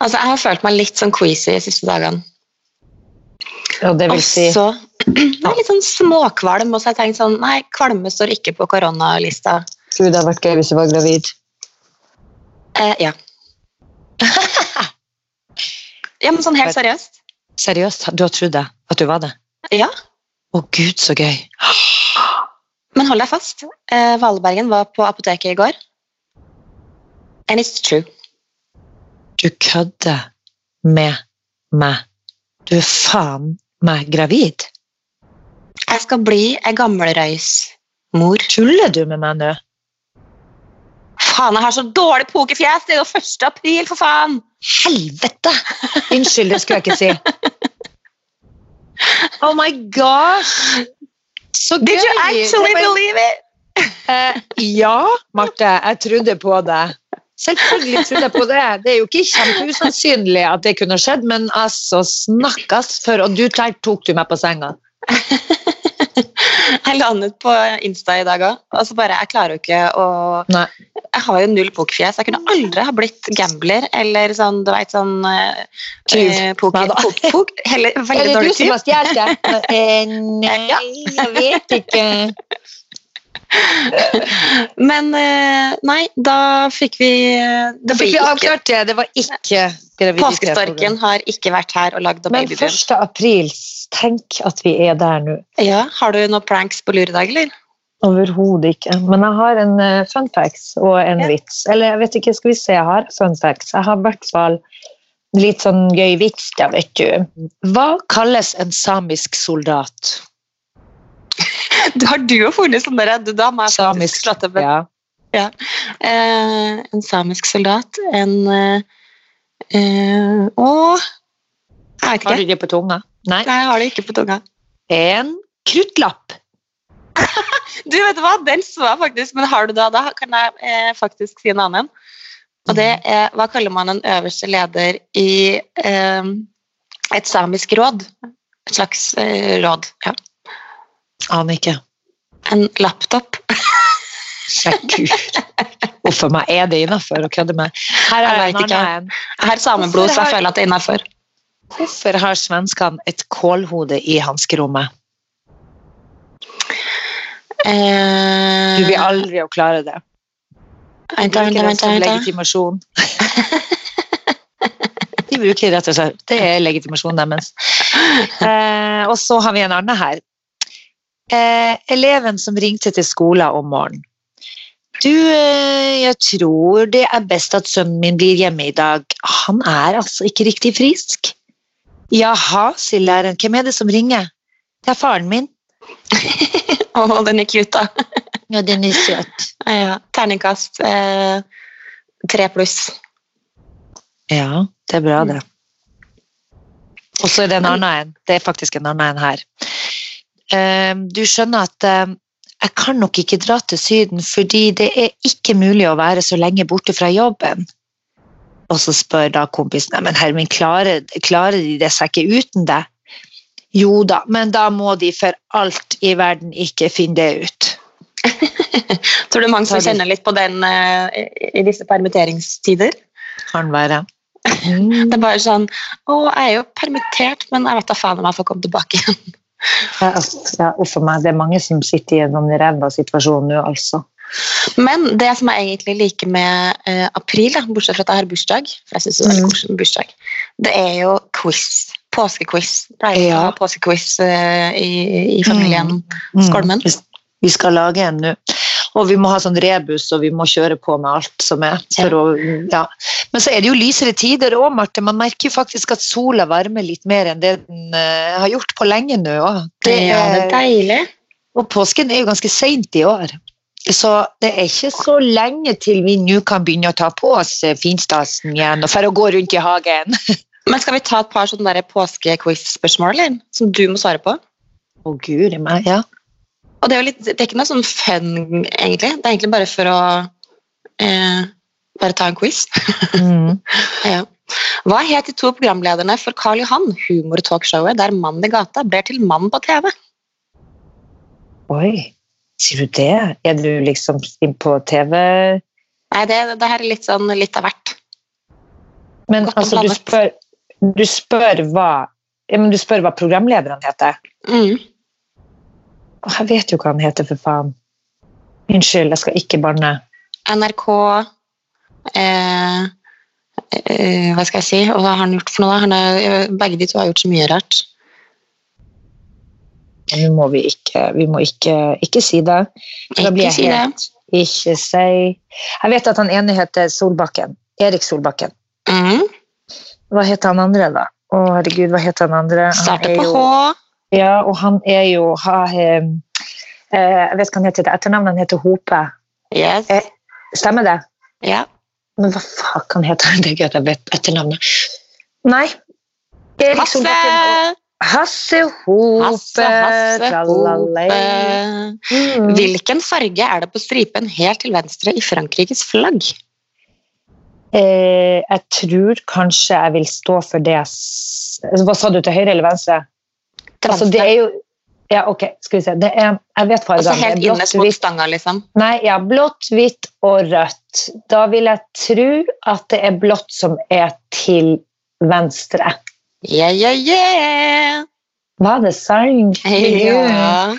Altså, 0.00 0.16
jeg 0.16 0.28
har 0.28 0.40
følt 0.40 0.66
meg 0.66 0.76
litt 0.76 1.00
sånn 1.00 1.12
queasy 1.14 1.56
de 1.56 1.64
siste 1.64 1.88
dagene. 1.88 2.22
Og 3.88 3.96
det 3.96 4.10
vil 4.10 4.22
si 4.24 4.50
så 4.52 4.66
jeg 5.06 5.40
er 5.48 5.56
litt 5.56 5.68
sånn 5.68 5.82
småkvalm, 5.84 6.74
og 6.74 6.82
så 6.82 6.90
har 6.90 6.94
jeg 6.94 7.00
tenkt 7.00 7.20
sånn 7.20 7.38
Nei, 7.40 7.60
kvalme 7.76 8.12
står 8.12 8.34
ikke 8.36 8.54
på 8.58 8.68
koronalista. 8.70 9.62
Gud, 9.96 10.10
det 10.10 10.18
hadde 10.20 10.28
vært 10.28 10.46
gøy 10.46 10.58
hvis 10.60 10.72
du 10.72 10.76
var 10.78 10.90
gravid. 10.92 11.30
Eh, 12.80 12.94
ja. 13.06 13.14
ja, 16.24 16.30
men 16.30 16.44
sånn 16.44 16.58
helt 16.60 16.76
seriøst. 16.76 17.22
Seriøst, 17.60 18.10
du 18.16 18.24
har 18.24 18.32
trodd 18.32 18.54
det? 18.56 18.66
At 18.92 19.00
du 19.00 19.08
var 19.08 19.24
det? 19.24 19.32
Ja. 19.74 19.88
Å 20.50 20.62
gud, 20.74 20.98
så 20.98 21.14
gøy. 21.14 21.36
Men 22.98 23.06
hold 23.06 23.22
deg 23.22 23.30
fast. 23.30 23.62
Eh, 23.92 24.16
Valebergen 24.18 24.70
var 24.72 24.88
på 24.96 25.04
apoteket 25.06 25.52
i 25.52 25.58
går. 25.58 25.78
And 27.50 27.62
it's 27.62 27.78
true. 27.82 28.02
Du 29.38 29.48
kødder 29.62 30.32
med 30.82 31.14
meg. 31.70 32.02
Du 32.66 32.76
er 32.76 32.86
faen 32.86 33.54
meg 33.86 34.10
gravid. 34.12 34.66
Jeg 35.86 36.02
skal 36.04 36.22
bli 36.26 36.56
ei 36.66 36.74
gammelrøysmor. 36.76 38.42
Tuller 38.50 38.92
du 38.94 39.04
med 39.06 39.22
meg 39.22 39.38
nå? 39.40 39.54
Faen, 41.20 41.56
jeg 41.56 41.64
har 41.64 41.74
så 41.74 41.84
dårlig 41.94 42.26
pokerfjes! 42.30 42.86
Det 42.88 42.96
er 42.96 43.00
jo 43.00 43.06
1. 43.06 43.32
april, 43.46 43.82
for 43.88 44.00
faen! 44.02 44.40
Helvete! 44.82 45.52
Unnskyld, 46.10 46.52
det 46.52 46.60
skulle 46.62 46.80
jeg 46.80 46.86
ikke 46.86 47.00
si. 47.00 47.10
Oh 49.42 49.54
my 49.56 49.70
gosh! 49.92 50.84
Gøy! 51.70 51.84
Did 51.86 52.02
you 52.02 52.14
actually 52.24 52.74
var- 52.74 52.82
believe 52.82 53.16
it? 53.16 53.38
uh, 54.08 54.40
ja, 54.56 55.06
Marte, 55.34 55.64
jeg 55.64 56.00
trodde 56.00 56.36
på 56.40 56.60
det. 56.66 56.82
Selvfølgelig 57.40 58.06
trodde 58.06 58.26
jeg 58.26 58.32
på 58.32 58.44
det. 58.50 58.64
Det 58.84 58.92
er 58.92 58.98
jo 58.98 59.06
ikke 59.08 59.24
kjempeusannsynlig 59.30 60.44
at 60.44 60.64
det 60.66 60.74
kunne 60.80 60.98
skjedd, 61.00 61.24
men 61.24 61.48
altså, 61.56 62.02
snakkes 62.04 63.00
for 63.04 63.22
Og 63.24 63.36
du 63.36 63.46
der 63.48 63.72
tok 63.84 64.04
du 64.06 64.12
meg 64.16 64.28
på 64.28 64.36
senga. 64.40 64.74
Jeg 66.88 67.00
landet 67.00 67.36
på 67.42 67.52
Insta 67.86 68.18
i 68.20 68.26
dag 68.26 68.42
òg, 68.46 68.60
så 68.86 68.96
bare 68.98 69.18
Jeg 69.22 69.30
klarer 69.32 69.56
jo 69.56 69.62
ikke 69.62 69.82
å 69.98 70.06
Nei. 70.52 70.66
Jeg 71.10 71.24
har 71.26 71.40
jo 71.42 71.46
null 71.50 71.70
pokerfjes. 71.74 72.18
Jeg 72.20 72.26
kunne 72.28 72.40
aldri 72.52 72.82
ha 72.86 72.92
blitt 72.94 73.30
gambler 73.34 73.86
eller 73.98 74.30
sånn, 74.36 74.60
du 74.66 74.70
veit, 74.70 74.92
sånn 74.94 75.24
eh, 75.26 75.64
Tyv. 76.12 76.28
eh, 76.30 76.52
poker, 76.58 76.92
pok, 77.02 77.18
pok, 77.34 77.50
heller, 77.66 77.96
Er 77.98 78.06
Veldig 78.06 78.26
det 78.28 78.30
du 78.30 78.38
dårlig 78.38 78.54
som 78.58 78.70
har 78.70 78.84
stjålet 78.84 79.18
det? 79.18 79.56
Eh, 79.80 80.12
nei, 80.44 80.60
jeg 81.16 81.34
vet 81.34 81.74
ikke. 81.80 82.04
Men 84.90 85.10
eh, 85.16 85.76
nei, 85.86 86.02
da 86.16 86.68
fikk 86.72 86.98
vi 87.00 87.10
eh, 87.36 87.72
Da 87.82 87.96
fikk 87.98 88.14
vi 88.14 88.22
avklart 88.22 88.66
det. 88.70 88.82
Det 88.90 88.96
var 88.98 89.08
ikke 89.14 89.64
graviditet. 90.00 90.20
Påskestorken 90.22 90.98
har 91.02 91.24
ikke 91.30 91.52
vært 91.54 91.74
her 91.76 91.96
og 91.98 92.04
lagd 92.06 92.26
babybjørn. 92.26 92.70
Men 92.70 92.76
1. 92.76 92.94
april, 92.98 93.50
tenk 93.96 94.40
at 94.46 94.62
vi 94.66 94.76
er 94.86 94.98
der 95.00 95.24
nå. 95.26 95.40
Ja, 95.62 95.86
har 96.00 96.14
du 96.16 96.22
noen 96.26 96.46
pranks 96.46 96.82
på 96.84 96.94
lur 96.96 97.10
i 97.10 97.16
dag, 97.16 97.32
eller? 97.32 97.50
Overhodet 98.06 98.78
ikke. 98.78 98.96
Men 99.10 99.26
jeg 99.26 99.36
har 99.36 99.58
en 99.60 99.74
uh, 99.76 100.06
fun 100.08 100.30
facts 100.32 100.70
og 100.80 100.96
en 101.02 101.20
Ja. 101.20 101.28
vits. 101.28 101.66
Eller 101.68 101.92
jeg 101.92 102.00
vet 102.04 102.20
ikke, 102.22 102.36
skal 102.38 102.52
vi 102.54 102.56
se, 102.56 102.72
jeg 102.78 102.86
har 102.86 103.10
fun 103.16 103.36
facts. 103.36 103.74
Jeg 103.76 103.84
har 103.84 103.98
i 104.00 104.06
hvert 104.06 104.30
fall 104.32 104.56
litt 105.36 105.62
sånn 105.66 105.90
gøy 105.94 106.16
vits, 106.22 106.48
da, 106.58 106.70
vet 106.72 106.90
du. 106.98 107.50
Hva 107.74 107.98
kalles 108.10 108.54
en 108.58 108.72
samisk 108.74 109.36
soldat? 109.38 110.16
Har 112.10 112.22
du 112.24 112.36
jo 112.36 112.50
funnet 112.54 112.84
sånn 112.84 112.98
der, 113.00 113.16
du, 113.24 113.32
da 113.36 113.50
må 113.54 113.66
jeg 113.66 113.76
faktisk 113.78 114.30
opp 114.32 114.44
en, 114.50 114.88
ja. 115.36 115.46
eh, 115.98 116.80
en 116.80 117.04
samisk 117.04 117.48
soldat, 117.48 118.00
en 118.12 118.34
eh, 118.50 118.82
Og 120.58 120.60
Å 120.60 120.98
Jeg 120.98 122.18
vet 122.18 122.26
Har 122.26 122.40
du 122.40 122.48
det 122.48 122.58
på 122.58 122.70
tunga? 122.70 123.02
Nei. 123.28 123.42
Nei, 123.44 123.56
jeg 123.60 123.68
har 123.68 123.82
det 123.82 123.88
ikke 123.90 124.06
på 124.08 124.16
tunga. 124.16 124.40
En 124.90 125.34
kruttlapp. 125.68 126.38
Du, 127.90 127.96
vet 127.96 128.16
du 128.16 128.20
hva? 128.24 128.34
Den 128.44 128.62
så 128.64 128.84
jeg 128.84 128.98
faktisk, 129.00 129.34
men 129.38 129.46
har 129.48 129.68
du 129.68 129.72
det? 129.76 129.86
Da 129.94 130.10
kan 130.16 130.34
jeg 130.36 130.52
eh, 130.66 130.90
faktisk 130.96 131.40
si 131.40 131.52
en 131.52 131.62
annen. 131.62 131.88
Og 132.68 132.76
det 132.76 132.90
er 133.08 133.32
Hva 133.36 133.46
kaller 133.50 133.72
man 133.72 133.88
en 133.92 134.02
øverste 134.04 134.48
leder 134.50 134.98
i 135.16 135.58
eh, 135.58 136.32
et 137.16 137.30
samisk 137.30 137.72
råd? 137.78 138.04
Et 138.68 138.74
slags 138.76 139.12
eh, 139.20 139.56
råd. 139.62 139.88
Ja. 140.06 140.12
Aner 141.30 141.58
ikke. 141.58 141.76
En 142.50 142.66
laptop. 142.82 143.38
Nei, 144.66 144.74
Gud. 144.90 145.12
A 146.10 146.28
meg, 146.34 146.48
er 146.50 146.66
det 146.66 146.80
innafor 146.86 147.22
å 147.22 147.30
kødde 147.30 147.54
med? 147.54 147.70
Her 148.10 148.24
Jeg 148.24 148.30
er 148.30 148.58
vet 148.58 148.72
en. 148.74 149.10
Jeg 149.38 149.48
har 149.52 149.62
sameblod, 149.62 150.10
så 150.10 150.24
jeg 150.24 150.34
føler 150.34 150.50
at 150.50 150.58
det 150.58 150.64
er 150.64 150.68
innafor. 150.70 151.04
Hvorfor 151.76 152.18
har 152.18 152.34
svenskene 152.38 152.98
et 153.06 153.22
kålhode 153.30 154.00
i 154.02 154.18
hanskerommet? 154.18 154.90
Eh, 157.64 158.80
Du 158.80 158.86
vil 158.88 158.96
aldri 158.98 159.42
å 159.44 159.48
klare 159.52 159.84
det. 159.86 159.98
Vent, 161.16 161.34
vent, 161.34 161.54
det 161.54 161.62
vent, 161.66 161.80
som 161.80 161.92
vent, 161.92 162.04
vent. 162.04 162.08
legitimasjon. 162.08 162.80
De 165.30 165.38
bruker 165.38 165.70
rett 165.74 165.88
og 165.90 165.94
slett 165.94 166.22
Det 166.30 166.38
er 166.42 166.62
legitimasjonen 166.64 167.22
deres. 167.22 167.52
Eh, 168.40 169.04
og 169.08 169.16
så 169.18 169.38
har 169.44 169.52
vi 169.54 169.62
en 169.62 169.72
annen 169.72 169.96
her. 169.96 170.18
Eh, 171.30 171.76
eleven 171.94 172.38
som 172.42 172.56
ringte 172.58 172.90
til 172.90 173.06
skolen 173.06 173.54
om 173.54 173.68
morgenen. 173.70 174.06
Du, 175.00 175.08
eh, 175.08 176.02
jeg 176.02 176.16
tror 176.20 176.88
det 176.90 177.06
er 177.06 177.28
best 177.30 177.54
at 177.56 177.68
sønnen 177.70 178.00
min 178.02 178.18
blir 178.20 178.36
hjemme 178.36 178.66
i 178.66 178.74
dag. 178.74 179.04
Han 179.46 179.62
er 179.62 180.00
altså 180.02 180.26
ikke 180.28 180.44
riktig 180.50 180.74
frisk. 180.76 181.30
Jaha, 182.12 182.72
sier 182.76 183.00
læreren. 183.00 183.38
Hvem 183.40 183.54
er 183.54 183.68
det 183.68 183.74
som 183.74 183.88
ringer? 183.88 184.28
Det 184.84 184.92
er 184.92 184.98
faren 184.98 185.30
min. 185.30 185.48
Å, 186.98 187.22
den 187.24 187.40
er 187.40 187.48
cute, 187.48 187.78
da. 187.78 187.86
Ja, 188.50 188.64
den 188.66 188.84
er 188.84 188.98
søt. 188.98 189.46
Ja, 189.64 190.00
terningkast 190.12 190.82
eh, 190.82 191.40
tre 192.28 192.50
pluss. 192.52 192.90
Ja, 194.30 194.66
det 194.90 194.98
er 194.98 195.06
bra, 195.06 195.22
det. 195.30 195.38
Og 197.22 197.28
så 197.30 197.44
er 197.44 197.52
det 197.52 197.60
en 197.60 197.68
annen 197.70 197.88
en. 197.88 198.12
Det 198.26 198.36
er 198.36 198.44
faktisk 198.44 198.76
en 198.76 198.90
annen 198.90 199.14
en 199.14 199.22
her. 199.22 199.44
Eh, 200.56 200.94
Du 201.14 201.22
skjønner 201.28 201.68
at 201.68 201.86
eh, 201.86 202.14
jeg 202.60 202.74
kan 202.76 202.98
nok 203.00 203.18
ikke 203.22 203.38
dra 203.40 203.56
til 203.64 203.78
Syden 203.80 204.20
fordi 204.24 204.70
det 204.76 204.90
er 204.98 205.10
ikke 205.24 205.54
mulig 205.56 205.86
å 205.88 205.96
være 205.96 206.20
så 206.24 206.36
lenge 206.36 206.66
borte 206.68 206.92
fra 206.96 207.08
jobben. 207.12 207.66
Og 208.70 208.78
så 208.78 208.92
spør 208.94 209.30
da 209.34 209.46
kompisen 209.50 209.96
men 210.04 210.14
Hermin, 210.14 210.46
klarer, 210.46 211.00
klarer 211.26 211.56
de 211.58 211.78
det 211.80 211.88
seg 211.94 212.12
ikke 212.12 212.38
uten 212.42 212.66
deg? 212.68 212.84
Jo 213.74 214.02
da, 214.04 214.20
men 214.26 214.50
da 214.54 214.66
må 214.74 214.96
de 214.98 215.12
for 215.14 215.34
alt 215.54 215.96
i 216.02 216.12
verden 216.18 216.52
ikke 216.52 216.88
finne 216.90 217.14
det 217.14 217.48
ut. 217.48 217.68
Tror 219.30 219.42
du 219.44 219.48
mange 219.50 219.66
som 219.70 219.78
kjenner 219.82 220.08
litt 220.10 220.22
på 220.26 220.34
den 220.36 220.60
eh, 220.66 221.28
i- 221.54 221.62
disse 221.66 221.86
permitteringstider? 221.88 222.92
Kan 223.50 223.70
være. 223.72 224.02
Det 224.50 225.14
er 225.14 225.20
bare 225.22 225.38
sånn 225.42 225.66
Å, 226.08 226.14
jeg 226.34 226.44
er 226.46 226.54
jo 226.58 226.64
permittert, 226.78 227.46
men 227.52 227.66
jeg 227.68 227.78
vet 227.80 227.90
da 227.90 227.96
faen 227.98 228.20
om 228.22 228.28
jeg 228.28 228.38
får 228.40 228.46
komme 228.50 228.64
tilbake 228.66 229.00
igjen. 229.00 229.34
Ja, 230.00 230.72
uff 230.78 230.96
a 230.96 231.00
meg, 231.04 231.22
det 231.22 231.32
er 231.32 231.36
mange 231.38 231.60
som 231.60 231.82
sitter 231.82 232.16
i 232.16 232.20
en 232.24 232.32
sånn 232.36 232.48
ræva 232.60 232.88
situasjon 232.94 233.48
nå, 233.50 233.60
altså. 233.66 234.02
Men 234.78 235.16
det 235.18 235.32
som 235.40 235.48
jeg 235.50 235.66
egentlig 235.66 235.96
liker 235.98 236.28
med 236.30 236.76
eh, 236.86 237.08
april, 237.18 237.50
da, 237.56 237.64
bortsett 237.66 237.96
fra 237.98 238.04
at 238.06 238.12
jeg 238.14 238.20
har 238.22 238.28
bursdag, 238.30 238.68
for 238.86 238.96
jeg 238.96 239.02
synes 239.02 239.18
det 239.18 239.26
er 239.26 239.40
veldig 239.42 239.70
Mm. 239.70 239.76
bursdag, 239.80 240.12
det 240.62 240.72
er 240.76 240.92
jo 241.02 241.18
quiz. 241.32 241.92
påskequiz. 242.10 242.70
Pleier 242.98 243.28
Ja. 243.28 243.36
å 243.38 243.42
ha 243.44 243.50
påskequiz 243.54 244.18
eh, 244.18 244.72
i, 244.74 245.38
i 245.38 245.42
familien 245.46 246.02
Mm. 246.34 246.42
Skolmen. 246.48 246.80
Vi- 246.84 246.98
Vi 247.42 247.48
skal 247.48 247.72
lage 247.72 247.98
en 248.02 248.16
nå. 248.18 248.34
Og 248.98 249.06
vi 249.10 249.16
må 249.20 249.30
ha 249.30 249.38
sånn 249.42 249.58
rebus, 249.62 250.08
og 250.14 250.24
vi 250.24 250.32
må 250.34 250.46
kjøre 250.50 250.76
på 250.82 250.96
med 250.98 251.20
alt 251.20 251.44
som 251.44 251.62
er. 251.66 251.78
For 251.94 252.16
å, 252.16 252.22
ja. 252.72 252.82
Men 253.30 253.44
så 253.44 253.52
er 253.52 253.62
det 253.62 253.70
jo 253.70 253.78
lysere 253.78 254.14
tider 254.16 254.56
òg, 254.58 254.72
Marte. 254.74 255.04
Man 255.04 255.20
merker 255.20 255.48
jo 255.48 255.54
faktisk 255.54 255.94
at 255.94 256.02
sola 256.02 256.48
varmer 256.50 256.86
litt 256.86 257.06
mer 257.10 257.30
enn 257.30 257.42
det 257.42 257.60
den 257.68 257.94
uh, 257.94 258.40
har 258.42 258.50
gjort 258.50 258.74
på 258.78 258.88
lenge 258.88 259.20
nå. 259.20 259.38
Det 259.86 259.94
ja, 259.94 260.24
det 260.34 260.42
er 260.42 260.48
er, 260.48 260.50
deilig. 260.56 261.00
og 261.58 261.70
påsken 261.70 262.10
er 262.10 262.24
jo 262.24 262.30
ganske 262.32 262.50
seint 262.50 262.98
i 262.98 263.06
år. 263.06 263.36
Så 263.88 264.10
det 264.42 264.50
er 264.50 264.68
ikke 264.68 264.90
så 264.92 265.16
lenge 265.22 265.72
til 265.80 266.02
vi 266.04 266.18
nå 266.20 266.42
kan 266.46 266.66
begynne 266.66 266.90
å 266.90 266.96
ta 266.96 267.08
på 267.16 267.32
oss 267.38 267.62
eh, 267.64 267.78
finstasen 267.78 268.52
igjen, 268.52 268.84
og 268.84 268.92
for 268.92 269.06
å 269.06 269.14
gå 269.16 269.30
rundt 269.36 269.56
i 269.56 269.62
hagen. 269.62 270.18
Men 270.70 270.82
skal 270.82 270.98
vi 270.98 271.04
ta 271.06 271.22
et 271.22 271.32
par 271.32 271.48
sånne 271.48 271.82
påskequiz-spørsmål. 271.88 273.22
Som 273.56 273.72
du 273.74 273.86
må 273.90 274.00
svare 274.00 274.20
på? 274.22 274.36
Å 275.00 275.14
guri 275.24 275.58
meg, 275.58 275.88
ja. 275.88 276.02
Og 276.80 276.88
det 276.88 276.96
er 276.96 277.02
jo 277.02 277.08
litt, 277.10 277.22
det 277.26 277.36
er 277.36 277.48
ikke 277.48 277.60
noe 277.60 277.68
sånn 277.68 277.84
fun, 277.84 278.28
egentlig. 278.64 279.12
Det 279.20 279.26
er 279.26 279.34
egentlig 279.34 279.52
bare 279.52 279.68
for 279.68 279.90
å 279.90 279.98
eh, 281.04 281.40
bare 282.00 282.16
ta 282.16 282.30
en 282.30 282.38
quiz. 282.38 282.64
Mm. 283.16 283.58
ja. 284.12 284.22
Hva 284.88 285.00
het 285.06 285.28
de 285.28 285.34
to 285.36 285.52
programlederne 285.54 286.16
for 286.18 286.34
Karl 286.38 286.62
Johan, 286.62 286.88
humortalkshowet 287.04 288.00
der 288.00 288.14
Mannen 288.16 288.46
i 288.46 288.50
gata 288.50 288.82
blir 288.86 289.04
til 289.06 289.20
mann 289.22 289.50
på 289.52 289.60
TV? 289.66 289.90
Oi, 291.70 291.92
sier 292.58 292.82
du 292.82 292.96
det? 292.98 293.36
Er 293.46 293.60
du 293.60 293.70
liksom 293.84 294.18
inn 294.42 294.56
på 294.58 294.78
TV? 294.90 295.14
Nei, 296.10 296.24
det, 296.26 296.40
det 296.58 296.70
her 296.72 296.82
er 296.82 296.90
litt 296.96 297.06
sånn 297.06 297.28
litt 297.36 297.60
av 297.60 297.68
hvert. 297.68 297.94
Men 299.30 299.46
Godt 299.46 299.60
altså, 299.60 299.84
du 299.84 299.92
spør, 299.94 300.32
du 300.96 301.04
spør 301.06 301.62
hva 301.70 301.90
ja, 302.50 302.58
men 302.58 302.72
du 302.72 302.78
spør 302.80 303.04
hva 303.04 303.12
programlederen 303.14 303.82
heter? 303.84 304.16
Mm. 304.50 304.80
Jeg 306.28 306.48
vet 306.50 306.72
jo 306.72 306.78
hva 306.80 306.92
han 306.92 307.02
heter, 307.02 307.26
for 307.28 307.40
faen. 307.40 307.74
Unnskyld, 308.70 309.12
jeg 309.14 309.22
skal 309.22 309.38
ikke 309.38 309.60
banne. 309.62 309.92
NRK 310.50 310.84
eh, 312.16 312.82
eh, 313.78 314.28
Hva 314.36 314.44
skal 314.46 314.60
jeg 314.60 314.68
si? 314.68 314.82
Og 314.92 315.00
hva 315.02 315.14
har 315.14 315.24
han 315.24 315.34
gjort 315.36 315.52
for 315.52 315.64
noe? 315.64 315.78
Han 315.84 315.94
er, 315.94 316.50
begge 316.60 316.78
de 316.80 316.88
to 316.90 317.00
har 317.00 317.10
gjort 317.10 317.24
så 317.24 317.30
mye 317.32 317.48
rart. 317.50 317.80
Nå 320.10 320.30
må 320.34 320.48
vi 320.50 320.64
ikke 320.66 321.04
Vi 321.14 321.26
må 321.30 321.42
ikke, 321.44 321.74
ikke 322.02 322.22
si 322.24 322.40
det. 322.46 322.64
Da 323.14 323.30
blir 323.30 323.46
jeg 323.46 323.70
helt 323.70 324.08
Ikke 324.34 324.74
si 324.78 325.04
Jeg 325.04 325.92
vet 325.92 326.08
at 326.10 326.18
han 326.18 326.32
ene 326.34 326.56
heter 326.56 326.90
Solbakken. 326.90 327.56
Erik 327.80 328.04
Solbakken. 328.06 328.52
Mm. 328.90 329.22
Hva 330.10 330.24
heter 330.26 330.52
han 330.52 330.62
andre, 330.62 330.90
da? 330.94 331.06
Å, 331.30 331.38
herregud, 331.56 331.92
hva 331.94 332.00
heter 332.02 332.26
han 332.26 332.36
andre? 332.42 332.70
Starter 332.74 333.14
er 333.14 333.20
på 333.22 333.30
H. 333.30 333.70
Ja, 334.14 334.40
og 334.42 334.56
han 334.58 334.80
er 334.86 335.04
jo 335.10 335.34
ha, 335.44 335.58
eh, 335.70 336.06
eh, 336.92 337.20
Jeg 337.28 337.38
vet 337.38 337.52
hva 337.52 337.60
han 337.60 337.68
heter 337.68 337.86
til 337.86 337.92
etternavn. 337.92 338.30
Han 338.32 338.40
heter 338.42 338.62
Hope. 338.62 339.02
Yes. 339.54 339.90
Eh. 339.90 340.08
Stemmer 340.54 340.86
det? 340.86 340.98
Ja. 341.46 341.64
Men 342.20 342.34
hva 342.34 342.42
faen 342.42 343.06
heter 343.06 343.30
han? 343.30 343.40
Det 343.44 343.52
er 343.52 343.60
gøy 343.60 343.68
at 343.70 343.78
jeg 343.78 343.86
vet 343.86 344.16
etternavnet. 344.16 344.72
Nei. 345.48 345.68
Erik 346.60 346.82
Hasse! 346.82 346.98
Solbakken. 346.98 347.78
Hasse 348.00 348.60
Hope. 348.64 349.24
Hasse, 349.24 349.64
Hasse. 349.64 350.42
Hope. 350.48 351.06
Mm. 352.10 352.52
Hvilken 352.56 353.02
farge 353.04 353.46
er 353.46 353.62
det 353.62 353.70
på 353.72 353.82
stripen 353.82 354.28
helt 354.32 354.64
til 354.64 354.74
venstre 354.74 355.14
i 355.14 355.22
Frankrikes 355.24 355.84
flagg? 355.86 356.32
Eh, 357.76 358.40
jeg 358.42 358.62
tror 358.74 359.20
kanskje 359.30 359.76
jeg 359.76 359.94
vil 359.94 360.06
stå 360.10 360.40
for 360.42 360.58
det 360.66 360.80
Hva 360.80 361.94
sa 361.94 362.08
du, 362.10 362.18
til 362.18 362.34
høyre 362.34 362.50
eller 362.50 362.66
venstre? 362.66 363.04
Altså, 363.88 364.10
det 364.12 364.20
er 364.20 364.34
jo 364.40 364.50
Ja, 365.10 365.24
ok, 365.26 365.40
skal 365.58 365.80
vi 365.80 365.82
se. 365.82 365.92
Det 365.98 366.08
er, 366.14 366.36
jeg 366.54 366.68
vet 366.70 366.84
fargene. 366.86 367.10
Altså 367.10 367.26
helt 367.26 367.40
er 367.40 367.48
innerst 367.50 367.74
mot 367.74 367.94
stanga, 367.96 368.28
liksom. 368.30 368.60
Nei, 368.78 368.92
ja, 369.02 369.16
blått, 369.18 369.66
hvitt 369.74 370.06
og 370.22 370.52
rødt. 370.52 371.00
Da 371.32 371.40
vil 371.50 371.66
jeg 371.66 371.82
tro 371.98 372.28
at 372.70 372.84
det 372.94 373.00
er 373.08 373.16
blått 373.18 373.50
som 373.50 373.74
er 373.90 374.12
til 374.30 374.76
venstre. 375.26 375.96
Yeah, 376.46 376.70
yeah, 376.70 376.94
yeah! 376.94 378.06
Var 378.62 378.86
det 378.86 378.94
sant? 378.94 379.58
Ja. 379.66 380.76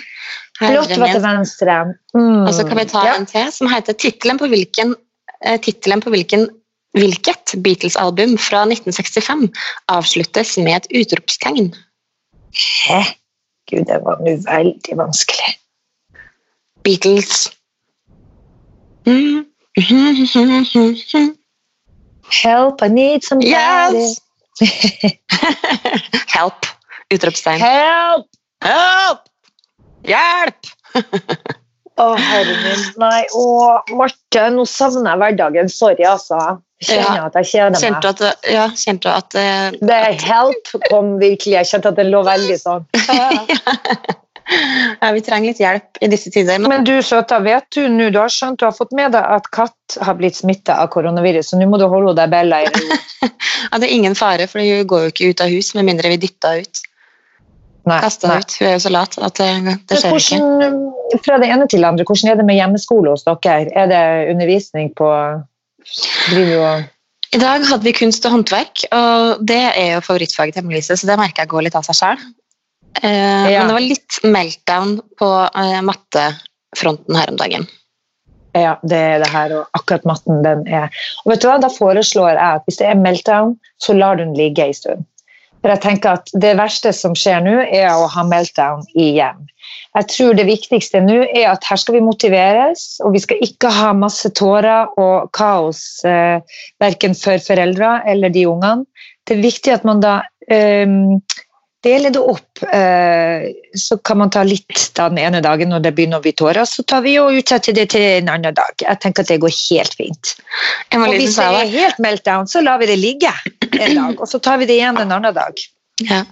Blått 0.62 0.96
var 0.96 1.12
til 1.12 1.22
venstre. 1.26 1.76
Mm. 2.16 2.46
Og 2.46 2.52
så 2.56 2.64
kan 2.64 2.80
vi 2.80 2.88
ta 2.88 3.04
ja. 3.04 3.14
en 3.20 3.28
til 3.28 3.52
som 3.52 3.68
heter 3.68 4.00
tittelen 4.00 4.40
på 4.40 4.48
hvilken 4.48 4.96
eh, 5.44 5.60
tittelen 5.60 6.00
på 6.00 6.12
hvilken 6.14 6.48
Hvilket 6.92 7.54
Beatles-album 7.64 8.34
fra 8.36 8.66
1965 8.68 9.46
avsluttes 9.88 10.58
med 10.60 10.76
et 10.76 10.90
utropstegn? 11.00 11.70
Hæ? 12.54 13.02
Gud, 13.70 13.84
det 13.84 14.00
var 14.04 14.18
nå 14.20 14.36
veldig 14.44 14.96
vanskelig. 14.98 15.58
Beatles. 16.84 17.50
Mm. 19.06 19.46
Help, 22.42 22.82
I 22.82 22.88
need 22.88 23.24
somebody. 23.24 23.50
Yes! 23.50 24.20
Help! 26.36 26.66
Utropstegn. 27.14 27.60
Help! 27.60 28.26
Help! 28.62 29.18
Hjelp! 30.04 30.66
Å, 32.00 32.06
herre 32.16 32.54
min. 32.62 32.84
Nei, 33.02 33.22
å, 33.36 33.46
Marte, 33.98 34.46
nå 34.54 34.64
savner 34.68 35.10
jeg 35.12 35.20
hverdagen. 35.22 35.68
Sorry, 35.72 36.04
altså. 36.08 36.38
Kjenner 36.82 37.18
Ja. 37.20 37.26
at 37.28 37.34
jeg 37.38 37.44
kjeder 37.50 37.70
meg. 37.74 37.80
Kjente 37.84 38.08
at, 38.08 38.18
det- 38.18 38.52
ja, 38.54 38.64
kjente 38.74 39.10
at 39.12 39.30
Det 39.30 39.98
er 39.98 40.12
help 40.24 40.72
kom 40.88 41.18
virkelig. 41.20 41.52
Jeg 41.60 41.66
kjente 41.70 41.92
at 41.92 41.96
det 42.00 42.06
lå 42.08 42.24
veldig 42.26 42.56
sånn. 42.58 42.86
ja, 45.00 45.12
Vi 45.14 45.20
trenger 45.22 45.52
litt 45.52 45.60
hjelp 45.62 46.00
i 46.02 46.08
disse 46.10 46.30
tider. 46.34 46.58
Men 46.58 46.68
Men 46.72 46.84
du 46.88 46.96
søta, 47.02 47.38
vet 47.44 47.68
du 47.76 47.86
nå, 47.88 48.10
du 48.10 48.18
har 48.18 48.32
skjønt, 48.32 48.58
du 48.58 48.64
har 48.66 48.74
fått 48.74 48.92
med 48.96 49.12
deg 49.14 49.22
at 49.36 49.46
katt 49.54 49.98
har 50.02 50.14
blitt 50.18 50.36
smitta 50.40 50.80
av 50.82 50.88
koronavirus, 50.94 51.52
så 51.52 51.60
nå 51.60 51.68
må 51.70 51.78
du 51.78 51.86
holde 51.92 52.16
deg 52.18 52.30
Bella 52.32 52.62
i 52.64 52.66
ro. 52.72 52.98
ja, 53.70 53.78
det 53.78 53.86
er 53.88 53.94
ingen 53.94 54.16
fare, 54.18 54.48
for 54.50 54.58
hun 54.64 54.86
går 54.90 55.06
jo 55.06 55.12
ikke 55.14 55.30
ut 55.30 55.44
av 55.44 55.52
hus 55.54 55.74
med 55.78 55.86
mindre 55.92 56.08
vi 56.14 56.16
dytta 56.26 56.56
ut. 56.64 56.82
Nei, 57.88 57.98
Kasta 58.04 58.36
ut. 58.38 58.56
Hun 58.60 58.68
er 58.68 58.76
jo 58.76 58.82
så 58.84 58.92
lat 58.94 59.16
at 59.18 59.38
det, 59.40 59.76
det 59.90 59.98
skjer 59.98 60.18
skjer 60.22 60.42
ikke. 60.42 61.20
fra 61.24 61.38
det 61.42 61.48
ene 61.50 61.66
til 61.66 61.82
det 61.82 61.88
andre, 61.88 62.06
hvordan 62.06 62.30
er 62.30 62.38
det 62.38 62.46
med 62.46 62.58
hjemmeskole 62.60 63.14
hos 63.14 63.24
dere? 63.26 63.64
Er 63.74 63.90
det 63.90 64.02
undervisning 64.30 64.92
på 64.98 65.08
I 67.32 67.40
dag 67.40 67.64
hadde 67.66 67.86
vi 67.88 67.94
kunst 67.96 68.26
og 68.28 68.36
håndverk, 68.36 68.84
og 68.92 69.42
det 69.48 69.62
er 69.72 69.96
jo 69.96 70.04
favorittfaget 70.04 70.54
til 70.58 70.66
Emilise, 70.66 70.96
så 71.00 71.08
det 71.08 71.18
merker 71.18 71.42
jeg 71.42 71.52
går 71.54 71.66
litt 71.66 71.78
av 71.78 71.86
seg 71.88 71.98
sjøl. 71.98 72.24
Eh, 73.00 73.52
Ja. 73.52 73.62
Men 73.62 73.70
det 73.72 73.76
var 73.78 73.86
litt 73.86 74.18
meltdown 74.22 74.98
på 75.18 75.30
eh, 75.48 75.78
mattefronten 75.86 77.16
her 77.16 77.32
om 77.32 77.40
dagen. 77.40 77.64
Ja, 78.52 78.76
det 78.84 78.98
er 79.00 79.22
det 79.22 79.30
her, 79.32 79.54
og 79.56 79.78
akkurat 79.78 80.04
matten, 80.04 80.42
den 80.44 80.66
er 80.68 80.92
Og 81.24 81.32
vet 81.32 81.40
du 81.40 81.48
hva, 81.48 81.56
da 81.56 81.70
foreslår 81.72 82.34
jeg 82.34 82.58
at 82.60 82.66
hvis 82.68 82.82
det 82.82 82.90
er 82.90 83.00
meltdown, 83.00 83.54
så 83.80 83.96
lar 83.96 84.20
du 84.20 84.26
den 84.26 84.36
ligge 84.36 84.66
en 84.66 84.76
stund. 84.76 85.06
For 85.62 85.70
jeg 85.70 85.82
tenker 85.84 86.18
at 86.18 86.30
det 86.42 86.56
verste 86.58 86.90
som 86.96 87.14
skjer 87.18 87.42
nå, 87.44 87.54
er 87.70 87.92
å 87.94 88.08
ha 88.10 88.24
meltdown 88.26 88.82
igjen. 88.98 89.46
Jeg 89.94 90.08
tror 90.10 90.34
det 90.34 90.48
viktigste 90.48 91.02
nå 91.04 91.20
er 91.28 91.52
at 91.52 91.66
her 91.68 91.78
skal 91.78 91.98
vi 91.98 92.04
motiveres, 92.04 92.96
og 93.04 93.14
vi 93.14 93.22
skal 93.22 93.44
ikke 93.46 93.70
ha 93.70 93.92
masse 93.94 94.32
tårer 94.38 94.90
og 95.00 95.30
kaos 95.36 96.02
eh, 96.08 96.42
verken 96.82 97.14
for 97.18 97.38
foreldre 97.44 98.00
eller 98.10 98.32
de 98.34 98.46
ungene. 98.50 98.88
Det 99.28 99.36
er 99.36 99.44
viktig 99.44 99.74
at 99.76 99.86
man 99.86 100.02
da 100.02 100.16
eh, 100.50 100.88
deler 101.86 102.14
det 102.14 102.22
opp. 102.22 102.62
Eh, 102.66 103.48
så 103.78 103.98
kan 104.02 104.18
man 104.22 104.32
ta 104.34 104.42
litt 104.46 104.88
da 104.98 105.08
den 105.12 105.20
ene 105.22 105.42
dagen 105.44 105.70
når 105.70 105.86
det 105.86 105.94
begynner 105.98 106.22
å 106.22 106.26
bli 106.26 106.34
tårer, 106.38 106.64
så 106.68 106.82
tar 106.82 107.04
vi 107.06 107.18
og 107.22 107.38
utsetter 107.38 107.76
det 107.76 107.90
til 107.94 108.06
en 108.18 108.32
annen 108.32 108.56
dag. 108.56 108.74
Jeg 108.82 109.02
tenker 109.04 109.26
at 109.26 109.30
det 109.30 109.42
går 109.44 109.54
helt 109.54 109.98
fint. 109.98 110.34
Og 110.96 111.06
hvis 111.14 111.38
det 111.38 111.50
er 111.50 111.76
helt 111.76 112.02
meltdown, 112.02 112.50
så 112.50 112.64
lar 112.64 112.82
vi 112.82 112.90
det 112.90 112.98
ligge 113.02 113.34
en 113.78 113.94
dag, 113.96 114.20
og 114.20 114.28
så 114.28 114.40
tar 114.42 114.58
vi 114.58 114.66
det 114.70 114.78
igjen 114.80 114.98
en 115.00 115.12
annen 115.18 115.34
dag. 115.34 115.54
Ja. 116.00 116.24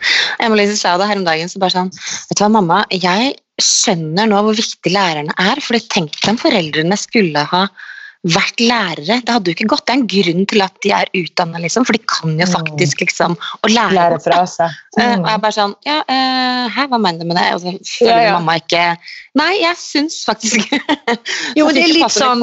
Emilise 0.42 0.76
sa 0.80 0.96
det 0.98 1.06
her 1.06 1.20
om 1.20 1.24
dagen, 1.26 1.48
så 1.52 1.60
bare 1.60 1.74
sånn 1.76 1.90
Vet 1.92 2.38
du 2.38 2.42
hva, 2.42 2.48
mamma, 2.50 2.80
jeg 2.90 3.34
skjønner 3.60 4.26
nå 4.30 4.40
hvor 4.42 4.56
viktig 4.56 4.90
lærerne 4.94 5.34
er, 5.38 5.60
for 5.62 5.76
tenk 5.92 6.16
deg 6.16 6.32
om 6.32 6.38
foreldrene 6.40 6.96
skulle 6.98 7.42
ha 7.52 7.66
vært 8.28 8.60
lærere. 8.60 9.20
Det 9.24 9.32
hadde 9.32 9.48
jo 9.48 9.54
ikke 9.56 9.68
gått. 9.72 9.86
Det 9.88 9.92
er 9.94 9.98
en 10.00 10.08
grunn 10.12 10.42
til 10.50 10.60
at 10.64 10.74
de 10.84 10.90
er 10.92 11.08
utdanna, 11.16 11.60
liksom, 11.62 11.86
for 11.88 11.96
de 11.96 12.02
kan 12.04 12.34
jo 12.36 12.46
Mm. 12.46 12.52
faktisk 12.52 13.00
liksom 13.00 13.36
å 13.36 13.68
lære. 13.70 13.94
Lære 13.96 14.18
fra 14.24 14.42
seg. 14.46 14.70
Eh, 14.98 15.16
Mm. 15.16 15.24
Og 15.24 15.28
jeg 15.30 15.40
bare 15.40 15.56
sånn 15.56 15.74
Ja, 15.86 15.98
uh, 16.08 16.68
hæ, 16.68 16.86
hva 16.88 16.98
mener 17.00 17.18
du 17.20 17.24
med 17.26 17.36
det? 17.36 17.54
Og 17.54 17.60
så 17.60 17.72
føler 17.80 18.10
Ja, 18.10 18.22
ja. 18.26 18.32
mamma 18.38 18.56
ikke 18.60 18.96
Nei, 19.36 19.52
jeg 19.62 19.76
syns 19.76 20.24
faktisk 20.26 20.68
Jo, 21.56 21.64
men 21.66 21.74
det 21.74 21.84
er 21.84 21.94
litt 21.94 22.12
sånn 22.12 22.40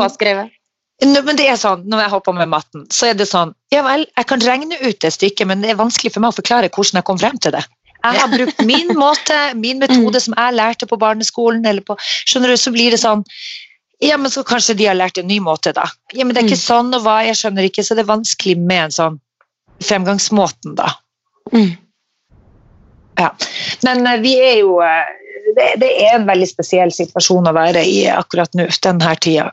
men 1.05 1.37
det 1.37 1.45
er 1.45 1.59
sånn, 1.61 1.83
når 1.89 2.03
jeg 2.03 2.13
hopper 2.15 2.33
med 2.33 2.49
matten, 2.49 2.87
så 2.93 3.11
er 3.11 3.17
det 3.17 3.27
sånn 3.29 3.53
Ja 3.73 3.83
vel, 3.85 4.07
jeg 4.17 4.29
kan 4.29 4.41
regne 4.41 4.79
ut 4.81 4.97
det 5.03 5.11
stykket, 5.13 5.45
men 5.49 5.61
det 5.61 5.73
er 5.73 5.77
vanskelig 5.77 6.15
for 6.15 6.23
meg 6.23 6.33
å 6.33 6.37
forklare 6.39 6.71
hvordan 6.73 6.99
jeg 6.99 7.07
kom 7.09 7.19
frem 7.21 7.37
til 7.43 7.53
det. 7.53 7.61
Jeg 7.97 8.21
har 8.21 8.31
brukt 8.31 8.59
min 8.65 8.93
måte, 8.97 9.37
min 9.57 9.81
metode 9.81 10.21
som 10.23 10.35
jeg 10.37 10.55
lærte 10.57 10.87
på 10.89 10.99
barneskolen, 11.01 11.65
eller 11.65 11.85
på 11.85 11.97
Skjønner 12.01 12.53
du, 12.53 12.57
så 12.61 12.73
blir 12.73 12.93
det 12.93 13.01
sånn 13.01 13.25
Ja, 14.03 14.17
men 14.21 14.31
så 14.33 14.43
kanskje 14.45 14.77
de 14.77 14.85
har 14.89 14.97
lært 14.97 15.17
en 15.17 15.29
ny 15.29 15.39
måte, 15.41 15.73
da. 15.73 15.87
Ja, 16.13 16.25
men 16.25 16.35
det 16.35 16.43
er 16.43 16.49
ikke 16.51 16.61
sånn 16.61 16.93
og 16.93 17.01
hva, 17.05 17.19
jeg 17.25 17.39
skjønner 17.39 17.65
ikke, 17.65 17.85
så 17.85 17.97
det 17.97 18.05
er 18.05 18.11
vanskelig 18.13 18.57
med 18.61 18.87
en 18.87 18.93
sånn 18.93 19.21
fremgangsmåten, 19.85 20.75
da. 20.77 20.91
Mm. 21.53 21.71
Ja. 23.17 23.31
Men 23.85 24.05
eh, 24.05 24.19
vi 24.21 24.35
er 24.37 24.59
jo 24.61 24.77
eh, 24.85 25.09
det, 25.57 25.71
det 25.81 25.89
er 26.05 26.17
en 26.17 26.27
veldig 26.29 26.49
spesiell 26.49 26.93
situasjon 26.93 27.49
å 27.49 27.55
være 27.57 27.81
i 27.85 28.03
akkurat 28.13 28.53
nå, 28.57 28.67
denne 28.83 29.15
tida. 29.23 29.49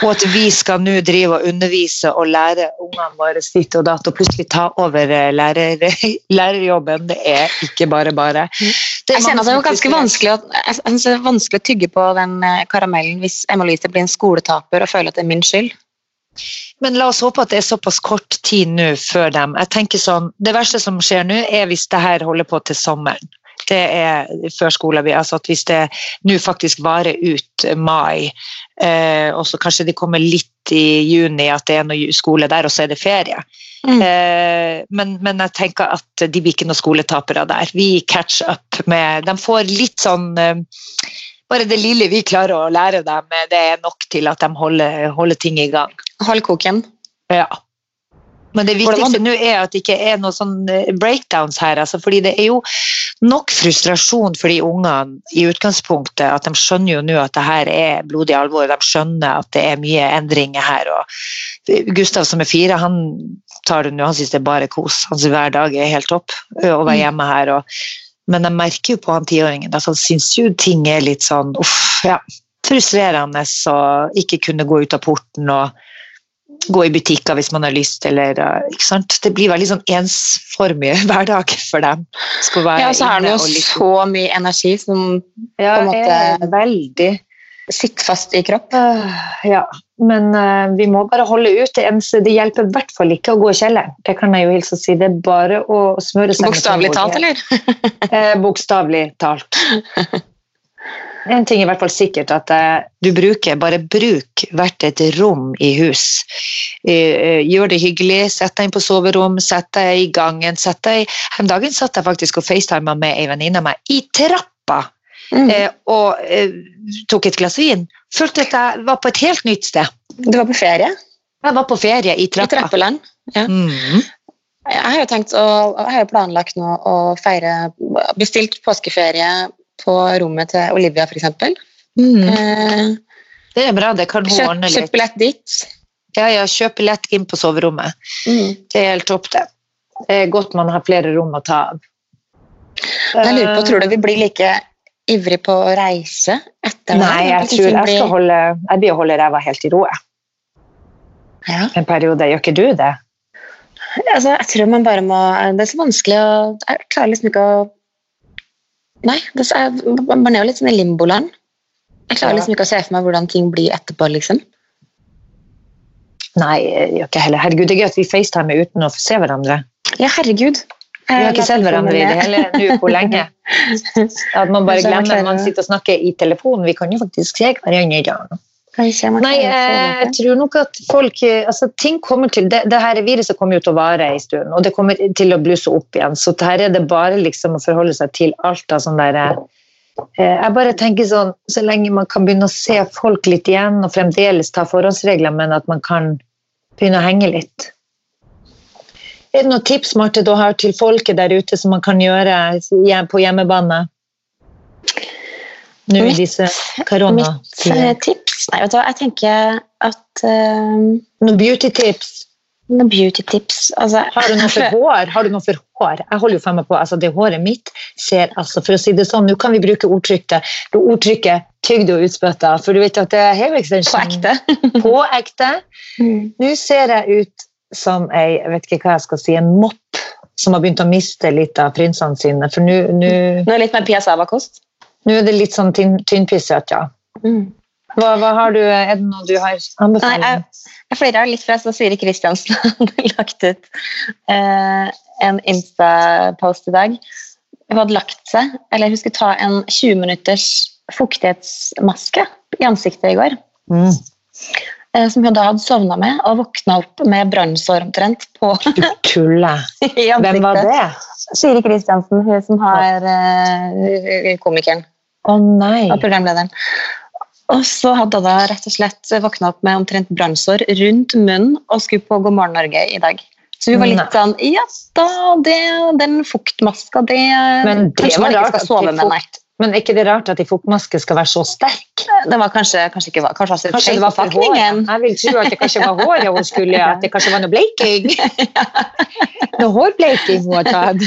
Og 0.00 0.12
at 0.14 0.24
vi 0.32 0.46
skal 0.54 0.80
nå 0.82 0.96
drive 1.04 1.36
og 1.38 1.48
undervise 1.48 2.12
og 2.12 2.30
lære 2.32 2.70
ungene 2.80 3.10
våre 3.18 3.42
ditt 3.44 3.76
og 3.78 3.84
datt 3.88 4.08
og 4.08 4.16
plutselig 4.16 4.46
ta 4.52 4.68
over 4.80 5.12
eh, 5.12 5.28
lærer, 5.34 5.84
lærerjobben, 6.38 7.06
det 7.10 7.18
er 7.26 7.52
ikke 7.66 7.88
bare 7.90 8.14
bare. 8.16 8.46
Det 8.60 9.16
er 9.16 9.20
Jeg 9.20 9.26
kjenner 9.28 9.42
at 9.44 9.50
det 9.50 9.54
er 9.56 9.68
ganske 9.68 9.92
vanskelig 9.92 10.32
å, 10.32 10.38
det 10.46 11.12
er 11.12 11.22
vanskelig 11.24 11.60
å 11.60 11.68
tygge 11.70 11.90
på 11.92 12.08
den 12.18 12.40
eh, 12.46 12.64
karamellen 12.72 13.20
hvis 13.24 13.42
Emma 13.52 13.68
Lise 13.68 13.92
blir 13.92 14.06
en 14.06 14.10
skoletaper 14.10 14.84
og 14.84 14.92
føler 14.92 15.12
at 15.12 15.20
det 15.20 15.26
er 15.26 15.32
min 15.32 15.44
skyld. 15.44 15.72
Men 16.80 16.96
la 16.96 17.10
oss 17.10 17.20
håpe 17.24 17.42
at 17.42 17.50
det 17.52 17.58
er 17.60 17.66
såpass 17.66 17.98
kort 18.00 18.38
tid 18.46 18.70
nå 18.72 18.92
før 19.02 19.32
dem. 19.34 19.56
Jeg 19.58 19.72
tenker 19.74 20.00
sånn, 20.00 20.30
Det 20.38 20.54
verste 20.56 20.80
som 20.80 21.00
skjer 21.02 21.26
nå, 21.26 21.42
er 21.50 21.66
hvis 21.68 21.88
det 21.90 22.00
her 22.00 22.24
holder 22.24 22.48
på 22.48 22.60
til 22.64 22.78
sommeren. 22.78 23.32
Det 23.68 23.80
er 23.80 24.30
før 24.54 24.72
skole. 24.74 25.02
Altså 25.14 25.40
at 25.40 25.50
hvis 25.50 25.64
det 25.68 25.80
nå 26.28 26.38
faktisk 26.42 26.82
varer 26.84 27.18
ut 27.20 27.66
mai, 27.76 28.30
eh, 28.82 29.30
og 29.34 29.44
så 29.46 29.60
kanskje 29.60 29.90
det 29.90 29.98
kommer 29.98 30.22
litt 30.22 30.72
i 30.74 31.02
juni, 31.08 31.48
at 31.50 31.66
det 31.68 31.80
er 31.80 31.88
noe 31.88 32.14
skole 32.14 32.48
der, 32.50 32.68
og 32.68 32.72
så 32.72 32.84
er 32.84 32.92
det 32.92 33.00
ferie. 33.00 33.42
Mm. 33.86 34.00
Eh, 34.04 34.82
men, 34.92 35.16
men 35.24 35.40
jeg 35.46 35.56
tenker 35.56 35.94
at 35.96 36.26
de 36.26 36.40
blir 36.42 36.52
ikke 36.52 36.68
noen 36.68 36.78
skoletapere 36.78 37.46
der. 37.48 37.72
Vi 37.72 38.02
catch 38.08 38.42
up 38.44 38.82
med 38.90 39.24
De 39.24 39.36
får 39.40 39.70
litt 39.70 39.96
sånn 40.02 40.34
eh, 40.36 40.60
Bare 41.50 41.64
det 41.66 41.80
lille 41.80 42.06
vi 42.12 42.20
klarer 42.22 42.52
å 42.54 42.68
lære 42.70 43.00
dem, 43.06 43.24
eh, 43.34 43.48
det 43.50 43.62
er 43.72 43.80
nok 43.82 44.06
til 44.12 44.28
at 44.30 44.44
de 44.44 44.52
holder, 44.54 45.08
holder 45.16 45.40
ting 45.40 45.58
i 45.58 45.70
gang. 45.72 45.90
Hold 46.28 46.44
koken. 46.46 46.84
Ja. 47.32 47.48
Men 48.54 48.66
det 48.66 48.76
viktigste 48.80 49.20
nå 49.22 49.32
er 49.34 49.60
at 49.60 49.72
det 49.72 49.82
ikke 49.84 49.96
er 50.10 50.18
noen 50.20 50.34
sånn 50.34 50.54
eh, 50.70 50.90
breakdowns 50.98 51.58
her. 51.62 51.80
Altså, 51.82 52.00
fordi 52.02 52.20
det 52.26 52.36
er 52.36 52.50
jo 52.50 52.60
nok 53.20 53.52
frustrasjon 53.52 54.34
for 54.38 54.48
de 54.48 54.60
ungene 54.64 55.20
i 55.36 55.44
utgangspunktet. 55.48 56.24
At 56.24 56.46
de 56.48 56.54
skjønner 56.56 56.94
jo 56.94 57.02
nå 57.04 57.18
at 57.20 57.34
det 57.36 57.44
her 57.44 57.70
er 57.72 58.06
blodig 58.08 58.36
alvor. 58.36 58.68
De 58.70 58.78
skjønner 58.84 59.42
at 59.42 59.50
det 59.56 59.64
er 59.72 59.80
mye 59.82 60.06
endringer 60.16 60.64
her. 60.64 60.90
Og 60.94 61.94
Gustav 61.96 62.24
som 62.28 62.40
er 62.40 62.48
fire, 62.48 62.80
han 62.80 63.00
tar 63.68 63.84
det 63.84 63.94
nå. 63.96 64.06
Han 64.08 64.16
syns 64.16 64.32
det 64.32 64.40
er 64.40 64.48
bare 64.48 64.70
kos. 64.72 65.04
Han 65.10 65.20
synes 65.20 65.34
hver 65.34 65.52
dag 65.56 65.76
er 65.76 65.92
helt 65.92 66.08
topp 66.10 66.32
å 66.64 66.80
være 66.86 67.00
hjemme 67.02 67.28
her. 67.28 67.52
Og, 67.58 67.80
men 68.32 68.48
jeg 68.48 68.56
merker 68.56 68.96
jo 68.96 69.04
på 69.04 69.16
han 69.16 69.28
tiåringen 69.28 69.76
at 69.76 69.90
han 69.90 69.98
syns 69.98 70.32
jo 70.38 70.48
ting 70.56 70.86
er 70.88 71.04
litt 71.04 71.26
sånn 71.26 71.52
uff, 71.60 72.00
ja, 72.06 72.16
frustrerende 72.66 73.44
å 73.68 73.78
ikke 74.20 74.40
kunne 74.48 74.68
gå 74.68 74.84
ut 74.84 74.96
av 74.96 75.04
porten 75.04 75.52
og 75.52 75.76
gå 76.68 76.84
i 76.86 76.90
butikker 76.92 77.34
hvis 77.38 77.48
man 77.54 77.64
har 77.64 77.72
lyst, 77.72 78.04
eller 78.06 78.36
uh, 78.38 78.60
ikke 78.72 78.84
sant? 78.84 79.16
Det 79.24 79.32
blir 79.36 79.48
veldig 79.52 79.68
sånn 79.72 79.82
ensformig 79.96 80.92
hverdag 81.08 81.54
for 81.70 81.80
dem. 81.86 82.04
Skal 82.44 82.66
være 82.68 82.84
Ja, 82.84 82.92
og 82.92 82.98
så 83.00 83.08
er 83.14 83.24
det 83.24 83.32
jo 83.32 83.40
litt- 83.48 83.66
så 83.70 83.90
mye 84.12 84.30
energi 84.36 84.76
som 84.82 85.04
ja, 85.58 85.78
på 85.80 85.80
en 85.80 85.90
måte- 85.90 86.50
veldig. 86.52 87.10
sitter 87.70 88.02
fast 88.04 88.32
i 88.34 88.42
kroppen. 88.42 88.78
Øh, 89.06 89.44
ja, 89.46 89.60
men 90.02 90.32
uh, 90.34 90.72
vi 90.74 90.88
må 90.90 91.04
bare 91.10 91.22
holde 91.28 91.52
ut. 91.60 91.70
Det, 91.76 91.84
eneste, 91.86 92.18
det 92.24 92.32
hjelper 92.34 92.66
i 92.66 92.72
hvert 92.74 92.90
fall 92.96 93.12
ikke 93.14 93.36
å 93.36 93.38
gå 93.38 93.52
i 93.52 93.58
kjelleren. 93.60 93.92
Det 94.08 94.16
kan 94.18 94.34
jeg 94.34 94.48
jo 94.48 94.54
hilse 94.56 94.74
og 94.74 94.80
si. 94.82 94.96
Det 94.98 95.06
er 95.06 95.20
bare 95.22 95.60
å 95.70 95.78
smøre 96.02 96.34
seg 96.34 96.48
med 96.48 96.50
Bokstavelig 96.56 96.90
talt, 96.96 97.20
eller? 97.20 97.44
Eh, 98.10 98.34
Bokstavelig 98.42 99.04
talt. 99.22 99.60
En 101.28 101.44
ting 101.44 101.60
er 101.60 101.66
i 101.66 101.68
hvert 101.68 101.82
fall 101.82 101.92
sikkert, 101.92 102.30
at 102.32 102.50
eh, 102.54 102.86
du 103.04 103.10
bruker, 103.16 103.58
bare 103.60 103.80
bruk 103.82 104.44
hvert 104.56 104.86
et 104.86 105.02
rom 105.18 105.50
i 105.60 105.74
hus. 105.76 106.22
Eh, 106.88 106.94
eh, 106.94 107.40
gjør 107.44 107.68
det 107.72 107.80
hyggelig, 107.82 108.22
sett 108.38 108.54
deg 108.56 108.68
inn 108.68 108.74
på 108.76 108.80
soverom, 108.84 109.36
sett 109.42 109.68
deg 109.76 110.06
i 110.06 110.08
gangen. 110.16 110.56
Sett 110.56 110.80
deg, 110.86 111.10
om 111.42 111.50
dagen 111.50 111.74
satt 111.76 111.98
jeg 111.98 112.06
faktisk 112.06 112.40
og 112.40 112.46
facetima 112.46 112.94
med 112.96 113.18
ei 113.20 113.28
venninne 113.28 113.60
av 113.60 113.68
meg 113.68 113.92
i 113.92 114.02
trappa 114.16 114.86
Mm. 115.30 115.46
og 115.86 116.18
tok 117.06 117.26
et 117.28 117.36
glass 117.38 117.54
vin. 117.60 117.84
Følte 118.10 118.42
at 118.42 118.54
jeg 118.56 118.80
var 118.82 118.96
på 118.98 119.12
et 119.12 119.20
helt 119.22 119.44
nytt 119.46 119.68
sted. 119.68 119.86
Du 120.26 120.34
var 120.34 120.48
på 120.48 120.56
ferie 120.58 120.88
Jeg 120.90 121.54
var 121.54 121.68
på 121.70 121.76
ferie 121.78 122.16
i 122.18 122.26
trappa. 122.26 122.48
i 122.48 122.58
trappeland. 122.58 122.98
Ja. 123.36 123.44
Mm. 123.46 124.02
Jeg 124.66 124.82
har 124.82 124.98
jo 124.98 125.06
tenkt 125.06 125.32
å, 125.38 125.44
jeg 125.78 125.94
har 126.00 126.08
planlagt 126.10 126.58
nå 126.58 126.72
å 126.82 126.96
feire 127.22 127.70
Bestilt 128.18 128.58
påskeferie 128.66 129.30
på 129.84 129.94
rommet 130.22 130.52
til 130.54 130.76
Olivia, 130.76 131.06
f.eks. 131.08 131.28
Mm. 131.98 132.22
Eh, 132.28 132.96
Det 133.56 133.66
er 133.66 133.74
bra, 133.74 133.92
det 133.98 134.06
kan 134.10 134.24
hun 134.26 134.30
kjøp, 134.32 134.48
ordne 134.48 134.70
kjøp 134.70 134.84
litt. 134.86 134.92
billett 134.94 135.16
dit. 135.18 135.60
Ja, 136.16 136.28
ja, 136.30 136.44
kjøp 136.46 136.76
billett 136.78 137.06
inn 137.14 137.24
på 137.26 137.38
soverommet. 137.38 137.96
Mm. 138.26 138.54
Det 138.70 138.78
er 138.80 138.92
helt 138.94 139.06
topp, 139.10 139.30
det. 139.34 139.46
Det 140.06 140.16
er 140.24 140.30
godt 140.32 140.54
man 140.56 140.70
har 140.72 140.84
flere 140.86 141.12
rom 141.16 141.34
å 141.36 141.42
ta 141.44 141.64
av. 141.72 141.80
Jeg 142.80 143.34
lurer 143.36 143.56
på, 143.58 143.64
Tror 143.68 143.82
du 143.82 143.88
vi 143.90 143.98
blir 144.00 144.20
like 144.22 144.52
ivrig 145.10 145.40
på 145.44 145.52
å 145.52 145.74
reise 145.76 146.38
etter 146.64 146.94
det? 146.94 147.00
Nei, 147.02 147.26
jeg 147.28 147.50
tror 147.50 147.68
jeg 147.74 147.96
skal 147.98 148.08
holde 148.08 148.38
Jeg 148.54 148.80
blir 148.80 148.94
å 148.94 148.98
holde 149.02 149.18
ræva 149.20 149.40
helt 149.44 149.66
i 149.66 149.70
ro 149.74 149.82
ja. 151.48 151.66
en 151.74 151.86
periode. 151.88 152.28
Gjør 152.30 152.40
ikke 152.42 152.54
du 152.56 152.64
det? 152.78 152.92
altså, 154.14 154.36
Jeg 154.36 154.48
tror 154.52 154.70
man 154.70 154.86
bare 154.86 155.02
må 155.04 155.18
Det 155.58 155.66
er 155.66 155.70
så 155.72 155.80
vanskelig 155.80 156.18
å 156.22 156.32
Jeg 156.68 156.88
klarer 156.94 157.12
liksom 157.12 157.30
ikke 157.32 157.44
å 157.44 157.60
Nei, 159.08 159.18
det 159.36 159.46
er, 159.56 159.70
man 160.10 160.34
er 160.34 160.42
jo 160.42 160.48
litt 160.50 160.60
sånn 160.60 160.72
i 160.72 160.76
limboland. 160.76 161.30
Jeg 162.10 162.18
klarer 162.18 162.36
liksom 162.36 162.56
ikke 162.56 162.66
å 162.66 162.70
se 162.72 162.80
for 162.82 162.96
meg 162.96 163.06
hvordan 163.06 163.28
ting 163.30 163.52
blir 163.54 163.72
etterpå, 163.72 164.08
liksom. 164.10 164.40
Nei, 166.40 166.58
jeg 166.62 166.90
gjør 166.98 167.08
ikke 167.08 167.22
heller. 167.24 167.42
Herregud, 167.42 167.70
det 167.70 167.76
er 167.76 167.80
gøy 167.80 167.88
at 167.88 167.98
vi 167.98 168.06
facetimer 168.06 168.60
uten 168.60 168.86
å 168.86 168.90
få 168.92 169.02
se 169.02 169.18
hverandre. 169.22 169.62
Ja, 169.98 170.10
herregud. 170.18 170.60
Vi 171.10 171.16
har 171.16 171.32
ikke 171.32 171.46
sett 171.46 171.64
hverandre 171.64 171.96
i 171.98 172.04
det 172.06 172.18
hele 172.20 172.42
nå 172.54 172.76
hvor 172.82 172.92
lenge. 172.92 173.24
At 174.38 174.52
man 174.52 174.66
bare 174.68 174.84
glemmer 174.84 175.16
at 175.16 175.26
man 175.26 175.40
sitter 175.42 175.64
og 175.64 175.70
snakker 175.70 176.06
i 176.06 176.12
telefonen. 176.18 176.68
Vi 176.68 176.76
kan 176.78 176.92
jo 176.94 177.00
faktisk 177.02 177.40
se 177.40 177.50
hverandre 177.56 177.98
i 177.98 178.06
dag. 178.06 178.38
Nei, 178.80 179.36
få 179.42 179.44
jeg 179.44 180.10
tror 180.16 180.38
nok 180.40 180.56
at 180.60 180.80
folk 180.88 181.22
eh, 181.26 181.46
altså 181.48 181.68
ting 181.80 181.98
kommer 182.04 182.32
til, 182.32 182.48
det, 182.52 182.62
det 182.72 182.80
her 182.80 183.00
viruset 183.04 183.36
kommer 183.38 183.58
jo 183.58 183.64
til 183.66 183.74
å 183.74 183.78
vare 183.78 184.06
en 184.14 184.22
stund, 184.22 184.52
og 184.56 184.64
det 184.64 184.72
kommer 184.76 185.00
til 185.18 185.34
å 185.36 185.40
blusse 185.42 185.70
opp 185.72 185.96
igjen. 185.96 186.16
Så 186.16 186.34
her 186.40 186.64
er 186.66 186.72
det 186.72 186.86
bare 186.90 187.20
liksom 187.20 187.58
å 187.58 187.62
forholde 187.62 187.96
seg 187.96 188.14
til 188.16 188.32
alt 188.46 188.72
av 188.72 188.84
sånn 188.84 189.00
der 189.00 189.18
eh, 189.20 189.36
Jeg 190.16 190.54
bare 190.56 190.76
tenker 190.80 191.08
sånn, 191.10 191.34
så 191.50 191.64
lenge 191.66 191.92
man 191.92 192.08
kan 192.08 192.24
begynne 192.28 192.48
å 192.48 192.54
se 192.54 192.78
folk 192.96 193.28
litt 193.28 193.50
igjen, 193.52 193.82
og 193.84 193.92
fremdeles 193.96 194.52
ta 194.56 194.64
forhåndsregler, 194.68 195.34
men 195.36 195.52
at 195.56 195.68
man 195.70 195.84
kan 195.84 196.14
begynne 196.80 197.02
å 197.02 197.04
henge 197.04 197.30
litt. 197.34 197.70
Er 199.30 199.44
det 199.44 199.50
noen 199.52 199.62
tips 199.62 199.92
Marte, 199.94 200.24
du 200.26 200.32
har 200.34 200.56
til 200.58 200.72
folket 200.74 201.20
der 201.20 201.30
ute 201.36 201.58
som 201.58 201.70
man 201.70 201.84
kan 201.84 202.00
gjøre 202.02 202.58
på 203.12 203.20
hjemmebane? 203.22 203.84
Nå 205.90 206.04
i 206.06 206.14
disse 206.16 206.46
koronatider? 206.88 207.74
Mitt 207.74 207.84
eh, 207.84 207.94
tips 208.06 208.48
Nei, 208.52 208.62
vet 208.64 208.72
du 208.72 208.76
hva, 208.78 208.86
jeg 208.88 208.98
tenker 209.02 209.60
at 209.84 210.24
uh, 210.24 210.76
Noen 211.26 211.38
beauty-tips? 211.40 212.10
Noen 212.70 212.88
beauty-tips 212.92 213.72
altså, 213.82 214.04
Har 214.14 214.30
du 214.30 214.36
noe 214.38 214.48
for 214.52 214.76
hår? 214.76 215.10
Har 215.12 215.26
du 215.26 215.32
noe 215.34 215.42
for 215.44 215.58
hår? 215.80 216.02
Jeg 216.06 216.22
holder 216.22 216.38
jo 216.38 216.42
for 216.44 216.58
meg 216.60 216.68
på, 216.70 216.76
altså 216.78 216.98
det 217.02 217.10
håret 217.16 217.42
mitt 217.42 217.72
ser 217.98 218.30
altså, 218.40 218.62
For 218.62 218.76
å 218.76 218.80
si 218.80 218.94
det 218.96 219.08
sånn, 219.10 219.26
nå 219.28 219.36
kan 219.42 219.52
vi 219.56 219.60
bruke 219.64 219.90
ordtrykket, 219.90 220.46
ordtrykket 220.78 221.48
tygd 221.66 221.90
og 221.92 222.06
utspytta, 222.06 222.54
for 222.64 222.72
du 222.76 222.80
vet 222.80 222.96
at 223.02 223.10
det 223.12 223.20
er 223.20 223.34
hair 223.36 223.52
På 223.52 223.58
extension. 223.60 224.00
ekte. 224.00 224.32
På 224.84 224.94
ekte. 225.12 225.50
Mm. 226.00 226.30
Nå 226.40 226.54
ser 226.56 226.94
jeg 226.94 227.20
ut 227.26 227.46
som 227.76 228.08
ei, 228.16 228.38
jeg 228.38 228.54
vet 228.54 228.66
ikke 228.70 228.80
hva 228.86 228.96
jeg 228.96 229.04
skal 229.04 229.20
si, 229.20 229.36
en 229.38 229.50
mopp 229.60 230.00
som 230.40 230.56
har 230.56 230.62
begynt 230.64 230.80
å 230.80 230.88
miste 230.88 231.28
litt 231.36 231.60
av 231.60 231.74
prinsene 231.76 232.16
sine, 232.16 232.48
for 232.50 232.64
nå 232.64 232.78
nå- 232.96 233.44
Nå 233.44 233.58
litt 233.60 233.76
mer 233.76 233.84
Pia 233.84 234.00
Sava-kost. 234.00 234.62
Nå 235.08 235.16
er 235.16 235.26
det 235.26 235.36
litt 235.36 235.56
sånn 235.56 235.72
tynn, 235.76 235.98
tynnpisset, 236.08 236.72
ja. 236.74 236.86
Hva, 237.96 238.10
hva 238.20 238.30
har 238.36 238.54
du, 238.54 238.60
er 238.62 238.92
det 238.94 239.06
noe 239.06 239.26
du 239.26 239.34
har 239.40 239.58
anbefalt? 239.82 240.22
jeg, 240.22 240.66
jeg 240.92 241.00
flirer 241.00 241.30
litt 241.30 241.42
fra 241.42 241.56
så 241.58 241.72
Siri 241.74 241.98
Kristiansen 241.98 242.54
hadde 242.78 243.06
lagt 243.16 243.42
ut 243.42 243.70
eh, 244.30 244.92
en 245.26 245.40
Insta-post 245.50 246.70
i 246.70 246.76
dag. 246.76 246.96
Hun 247.70 247.80
hadde 247.80 247.96
lagt 247.96 248.22
seg, 248.30 248.54
eller 248.74 248.90
hun 248.90 249.00
skulle 249.00 249.18
ta 249.18 249.32
en 249.42 249.60
20 249.66 250.00
minutters 250.02 250.46
fuktighetsmaske 250.94 252.26
i 252.58 252.66
ansiktet 252.66 253.12
i 253.12 253.18
går. 253.18 253.36
Mm. 253.70 253.92
Eh, 254.98 255.08
som 255.08 255.24
hun 255.24 255.34
da 255.34 255.44
hadde 255.46 255.62
sovna 255.62 255.96
med, 256.00 256.18
og 256.26 256.40
våkna 256.40 256.80
opp 256.82 257.02
med 257.06 257.30
brannsår 257.30 257.84
omtrent 257.86 258.26
på 258.40 258.56
Du 258.74 258.82
tuller. 259.06 259.62
Hvem 260.24 260.40
var 260.42 260.58
det? 260.66 260.86
Siri 261.38 261.62
Kristiansen, 261.62 262.24
hun 262.26 262.42
som 262.42 262.58
har 262.58 263.04
uh, 263.06 264.32
komikeren 264.42 264.82
Å 265.30 265.36
nei. 265.38 265.84
og 265.92 266.00
programlederen. 266.02 266.50
Og 267.54 267.62
så 267.66 267.92
hadde 267.98 268.18
hun 268.18 268.26
da 268.26 268.36
rett 268.50 268.66
og 268.66 268.74
slett 268.74 269.12
våkna 269.22 269.52
opp 269.52 269.60
med 269.66 269.82
omtrent 269.82 270.10
brannsår 270.10 270.64
rundt 270.80 271.14
munnen 271.18 271.58
og 271.70 271.82
skulle 271.84 272.06
på 272.06 272.18
God 272.24 272.34
morgen 272.34 272.58
Norge 272.58 272.82
i 272.90 272.98
dag. 273.02 273.22
Så 273.60 273.74
hun 273.74 273.82
var 273.82 273.90
litt 273.90 274.14
sånn 274.16 274.32
Ja 274.40 274.62
da, 274.96 275.06
det, 275.44 275.58
den 276.00 276.22
fuktmaska, 276.24 277.02
det 277.06 277.20
Men 277.66 277.90
det 277.94 278.14
var 278.16 278.32
rart 278.34 278.54
skal 278.56 278.66
sove 278.66 278.94
med, 278.94 279.02
nei. 279.04 279.20
Men 279.60 279.74
er 279.74 279.82
ikke 279.82 279.94
det 279.96 280.06
rart 280.08 280.30
at 280.32 280.40
en 280.40 280.48
fuktmaske 280.48 280.98
skal 281.02 281.18
være 281.18 281.28
så 281.28 281.42
sterk? 281.44 282.04
Det 282.30 282.38
var 282.40 282.52
kanskje, 282.52 282.86
kanskje 282.94 283.12
ikke 283.12 283.24
kanskje, 283.36 283.56
altså 283.56 283.72
Kanskje 283.74 283.96
det 283.98 284.04
var 284.04 284.14
for 284.16 284.32
håret? 284.32 284.86
Jeg 284.88 285.02
vil 285.02 285.18
tro 285.20 285.42
at 285.42 285.50
det 285.52 285.58
kanskje 285.60 285.82
var 285.84 286.00
håret 286.00 286.30
hun 286.32 286.46
skulle 286.48 286.80
At 286.84 287.04
det 287.04 287.10
kanskje 287.12 287.34
var 287.34 287.44
noe 287.44 287.52
bleiking? 287.52 288.08
Noe 289.60 289.74
hårbleiking 289.74 290.46
hun 290.46 290.56
har 290.56 290.70
tatt? 290.70 291.04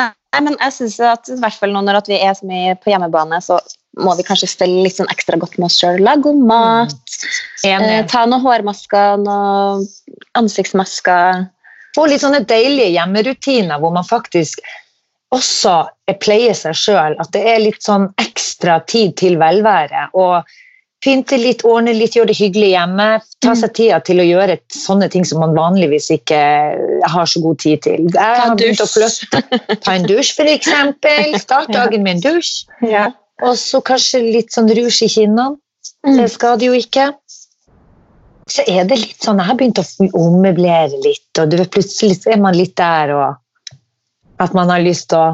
Nei, 0.00 0.40
men 0.40 0.56
jeg 0.56 0.72
synes 0.78 0.96
at 1.04 1.28
i 1.28 1.36
hvert 1.42 1.58
fall 1.60 1.74
nå 1.74 1.82
når 1.84 2.00
vi 2.08 2.16
er 2.16 2.32
så 2.38 2.46
mye 2.48 2.76
på 2.80 2.92
hjemmebane, 2.92 3.40
så 3.44 3.58
må 4.00 4.14
vi 4.16 4.24
kanskje 4.24 4.48
stelle 4.48 4.84
litt 4.86 4.96
sånn 4.96 5.10
ekstra 5.12 5.36
godt 5.40 5.58
med 5.58 5.66
oss 5.68 5.80
sjøl. 5.80 5.98
Lage 6.00 6.22
god 6.24 6.44
mat, 6.48 7.16
eh, 7.66 8.04
ta 8.08 8.22
noen 8.28 8.44
hårmasker, 8.44 9.18
noen 9.24 9.84
ansiktsmasker. 10.38 11.48
Få 11.96 12.06
litt 12.06 12.22
sånne 12.22 12.44
deilige 12.46 12.94
hjemmerutiner 12.94 13.82
hvor 13.82 13.92
man 13.92 14.06
faktisk 14.06 14.62
også 15.34 15.76
pleier 16.20 16.56
seg 16.58 16.76
sjøl. 16.76 17.16
At 17.22 17.30
det 17.34 17.44
er 17.46 17.62
litt 17.62 17.84
sånn 17.84 18.08
ekstra 18.20 18.80
tid 18.90 19.16
til 19.20 19.38
velvære. 19.40 20.08
Og 20.18 20.42
pynte 21.04 21.38
litt, 21.40 21.64
ordne 21.64 21.94
litt, 21.96 22.16
gjøre 22.16 22.32
det 22.32 22.38
hyggelig 22.40 22.72
hjemme. 22.74 23.08
Ta 23.40 23.54
seg 23.56 23.72
tida 23.78 24.00
til 24.04 24.20
å 24.20 24.26
gjøre 24.26 24.58
sånne 24.74 25.08
ting 25.12 25.24
som 25.28 25.40
man 25.42 25.56
vanligvis 25.56 26.10
ikke 26.18 26.40
har 27.14 27.30
så 27.30 27.42
god 27.44 27.62
tid 27.62 27.82
til. 27.86 28.10
Jeg 28.12 28.42
har 28.42 28.54
begynt 28.58 28.84
å 28.84 28.88
flytte. 28.90 29.42
Ta 29.80 29.96
en 29.96 30.06
dusj, 30.08 30.34
for 30.36 30.50
eksempel. 30.50 31.38
Start 31.40 31.72
dagen 31.78 32.04
med 32.04 32.18
en 32.18 32.24
dusj. 32.26 32.66
Og 33.40 33.56
så 33.56 33.80
kanskje 33.84 34.24
litt 34.26 34.52
sånn 34.52 34.68
rouge 34.68 35.06
i 35.06 35.10
kinnene. 35.10 35.56
Det 36.04 36.28
skader 36.32 36.68
jo 36.68 36.76
ikke. 36.76 37.10
Så 38.50 38.64
er 38.68 38.88
det 38.88 38.98
litt 38.98 39.22
sånn, 39.22 39.38
Jeg 39.38 39.46
har 39.46 39.56
begynt 39.56 39.78
å 39.78 39.86
ommøblere 40.18 40.98
litt, 41.04 41.28
og 41.38 41.52
du 41.52 41.60
vet, 41.60 41.70
plutselig 41.70 42.18
er 42.26 42.40
man 42.42 42.56
litt 42.58 42.74
der 42.80 43.12
og 43.14 43.38
at 44.40 44.54
man 44.56 44.70
har 44.72 44.82
lyst 44.84 45.10
til 45.12 45.20
å 45.20 45.30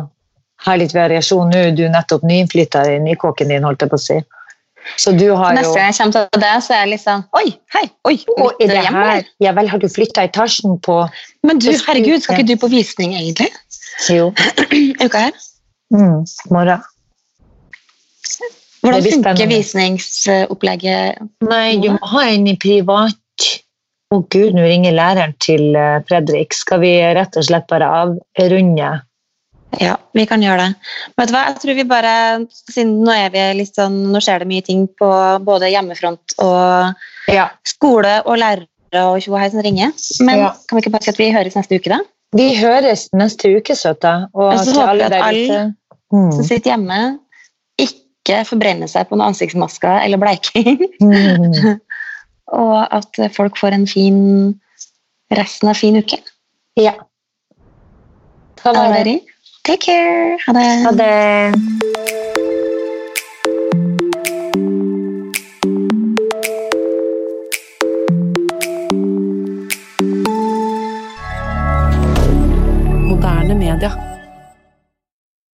ha 0.67 0.79
litt 0.79 0.95
variasjon. 0.97 1.53
Nå 1.53 1.67
er 1.69 1.77
du 1.77 1.85
nettopp 1.93 2.25
nyinnflytta 2.27 2.87
i 2.95 2.97
nykåken 3.05 3.53
din, 3.53 3.67
holdt 3.67 3.85
jeg 3.85 3.93
på 3.93 4.01
å 4.01 4.05
si. 4.07 4.19
Så 5.03 5.13
du 5.19 5.25
har 5.35 5.51
jo 5.51 5.59
Neste 5.59 5.75
gang 5.75 5.91
jeg 5.91 5.97
kommer 5.99 6.29
til 6.31 6.43
det, 6.45 6.53
så 6.63 6.75
er 6.77 6.91
jeg 6.93 7.01
sånn 7.03 7.25
Oi, 7.35 7.49
hei, 7.75 7.87
oi, 8.07 8.15
og 8.37 8.61
er 8.63 8.71
det 8.71 8.83
hjemme. 8.85 9.07
her, 9.09 9.25
ja 9.43 9.53
vel, 9.57 9.67
har 9.73 9.83
du 9.83 9.89
flytta 9.91 10.29
etasjen 10.29 10.77
på 10.87 11.01
Men 11.43 11.59
du, 11.59 11.73
herregud, 11.75 12.23
skal 12.23 12.39
ikke 12.39 12.53
du 12.53 12.61
på 12.63 12.71
visning 12.71 13.17
egentlig? 13.19 13.49
Jo. 14.13 14.31
Uka 15.05 15.27
her? 15.27 15.41
Mm, 15.95 16.23
morgen. 16.55 16.87
Hvordan 18.87 19.07
funker 19.11 19.51
visningsopplegget? 19.51 21.23
Nei, 21.51 21.79
du 21.83 21.91
må 21.97 22.11
ha 22.15 22.27
en 22.31 22.47
i 22.47 22.55
privat. 22.63 23.19
Å 24.15 24.21
gud, 24.31 24.55
nå 24.55 24.63
ringer 24.63 24.95
læreren 24.95 25.33
til 25.43 25.75
eh, 25.75 25.99
Fredrik. 26.07 26.55
Skal 26.55 26.79
vi 26.85 26.93
rett 27.17 27.35
og 27.41 27.47
slett 27.49 27.67
bare 27.71 27.89
avrunde? 28.05 28.91
Ja, 29.83 29.97
vi 30.15 30.25
kan 30.31 30.45
gjøre 30.45 30.63
det. 30.63 30.93
Men 31.17 31.19
vet 31.25 31.33
du 31.33 31.35
hva, 31.35 31.43
jeg 31.51 31.59
tror 31.65 31.77
vi 31.77 31.85
bare, 31.91 32.13
siden 32.71 32.93
nå 33.05 33.13
er 33.13 33.33
vi 33.35 33.43
litt 33.59 33.75
sånn, 33.77 33.97
nå 34.15 34.23
skjer 34.23 34.45
det 34.45 34.49
mye 34.53 34.65
ting 34.65 34.87
på 35.01 35.09
både 35.45 35.73
hjemmefront 35.73 36.37
og 36.39 36.95
Ja. 37.35 37.49
skole 37.67 38.21
og 38.23 38.39
lærere 38.39 39.03
og 39.11 39.19
tjo 39.25 39.35
hei 39.37 39.51
som 39.51 39.61
ringer. 39.67 39.91
Men 40.23 40.39
Ja. 40.39 40.53
kan 40.69 40.79
vi 40.79 40.85
ikke 40.85 40.95
bare 40.95 41.03
si 41.03 41.11
at 41.11 41.19
vi 41.19 41.33
høres 41.35 41.59
neste 41.59 41.81
uke 41.81 41.91
da? 41.91 41.99
Vi 42.37 42.55
høres 42.55 43.09
neste 43.13 43.51
uke, 43.59 43.75
søta. 43.75 44.29
Og 44.35 44.55
så 44.55 44.71
til 44.71 44.81
håper 44.81 45.03
jeg 45.03 45.13
at 45.13 45.23
alle- 45.23 45.75
Som 46.13 46.31
mm. 46.31 46.43
sitter 46.47 46.71
hjemme, 46.71 47.19
ikke 47.83 48.45
forbrenner 48.47 48.87
seg 48.87 49.09
på 49.09 49.17
noen 49.19 49.35
ansiktsmasker 49.35 50.05
eller 50.05 50.17
bleiking. 50.23 50.79
Mm 51.03 51.81
og 52.53 52.95
at 52.95 53.21
folk 53.37 53.59
får 53.59 53.75
en 53.75 53.87
fin 53.91 54.21
resten 55.35 55.69
av 55.73 55.75
fin 55.75 55.99
uke. 55.99 56.21
Ja. 56.77 56.95
ta 58.57 58.73
det. 59.05 59.21
Take 59.65 59.83
care. 59.87 60.39
Ha 60.47 60.53
det. 60.53 60.69
Ha 60.87 60.93
det. 60.93 61.87
moderne. 73.77 74.06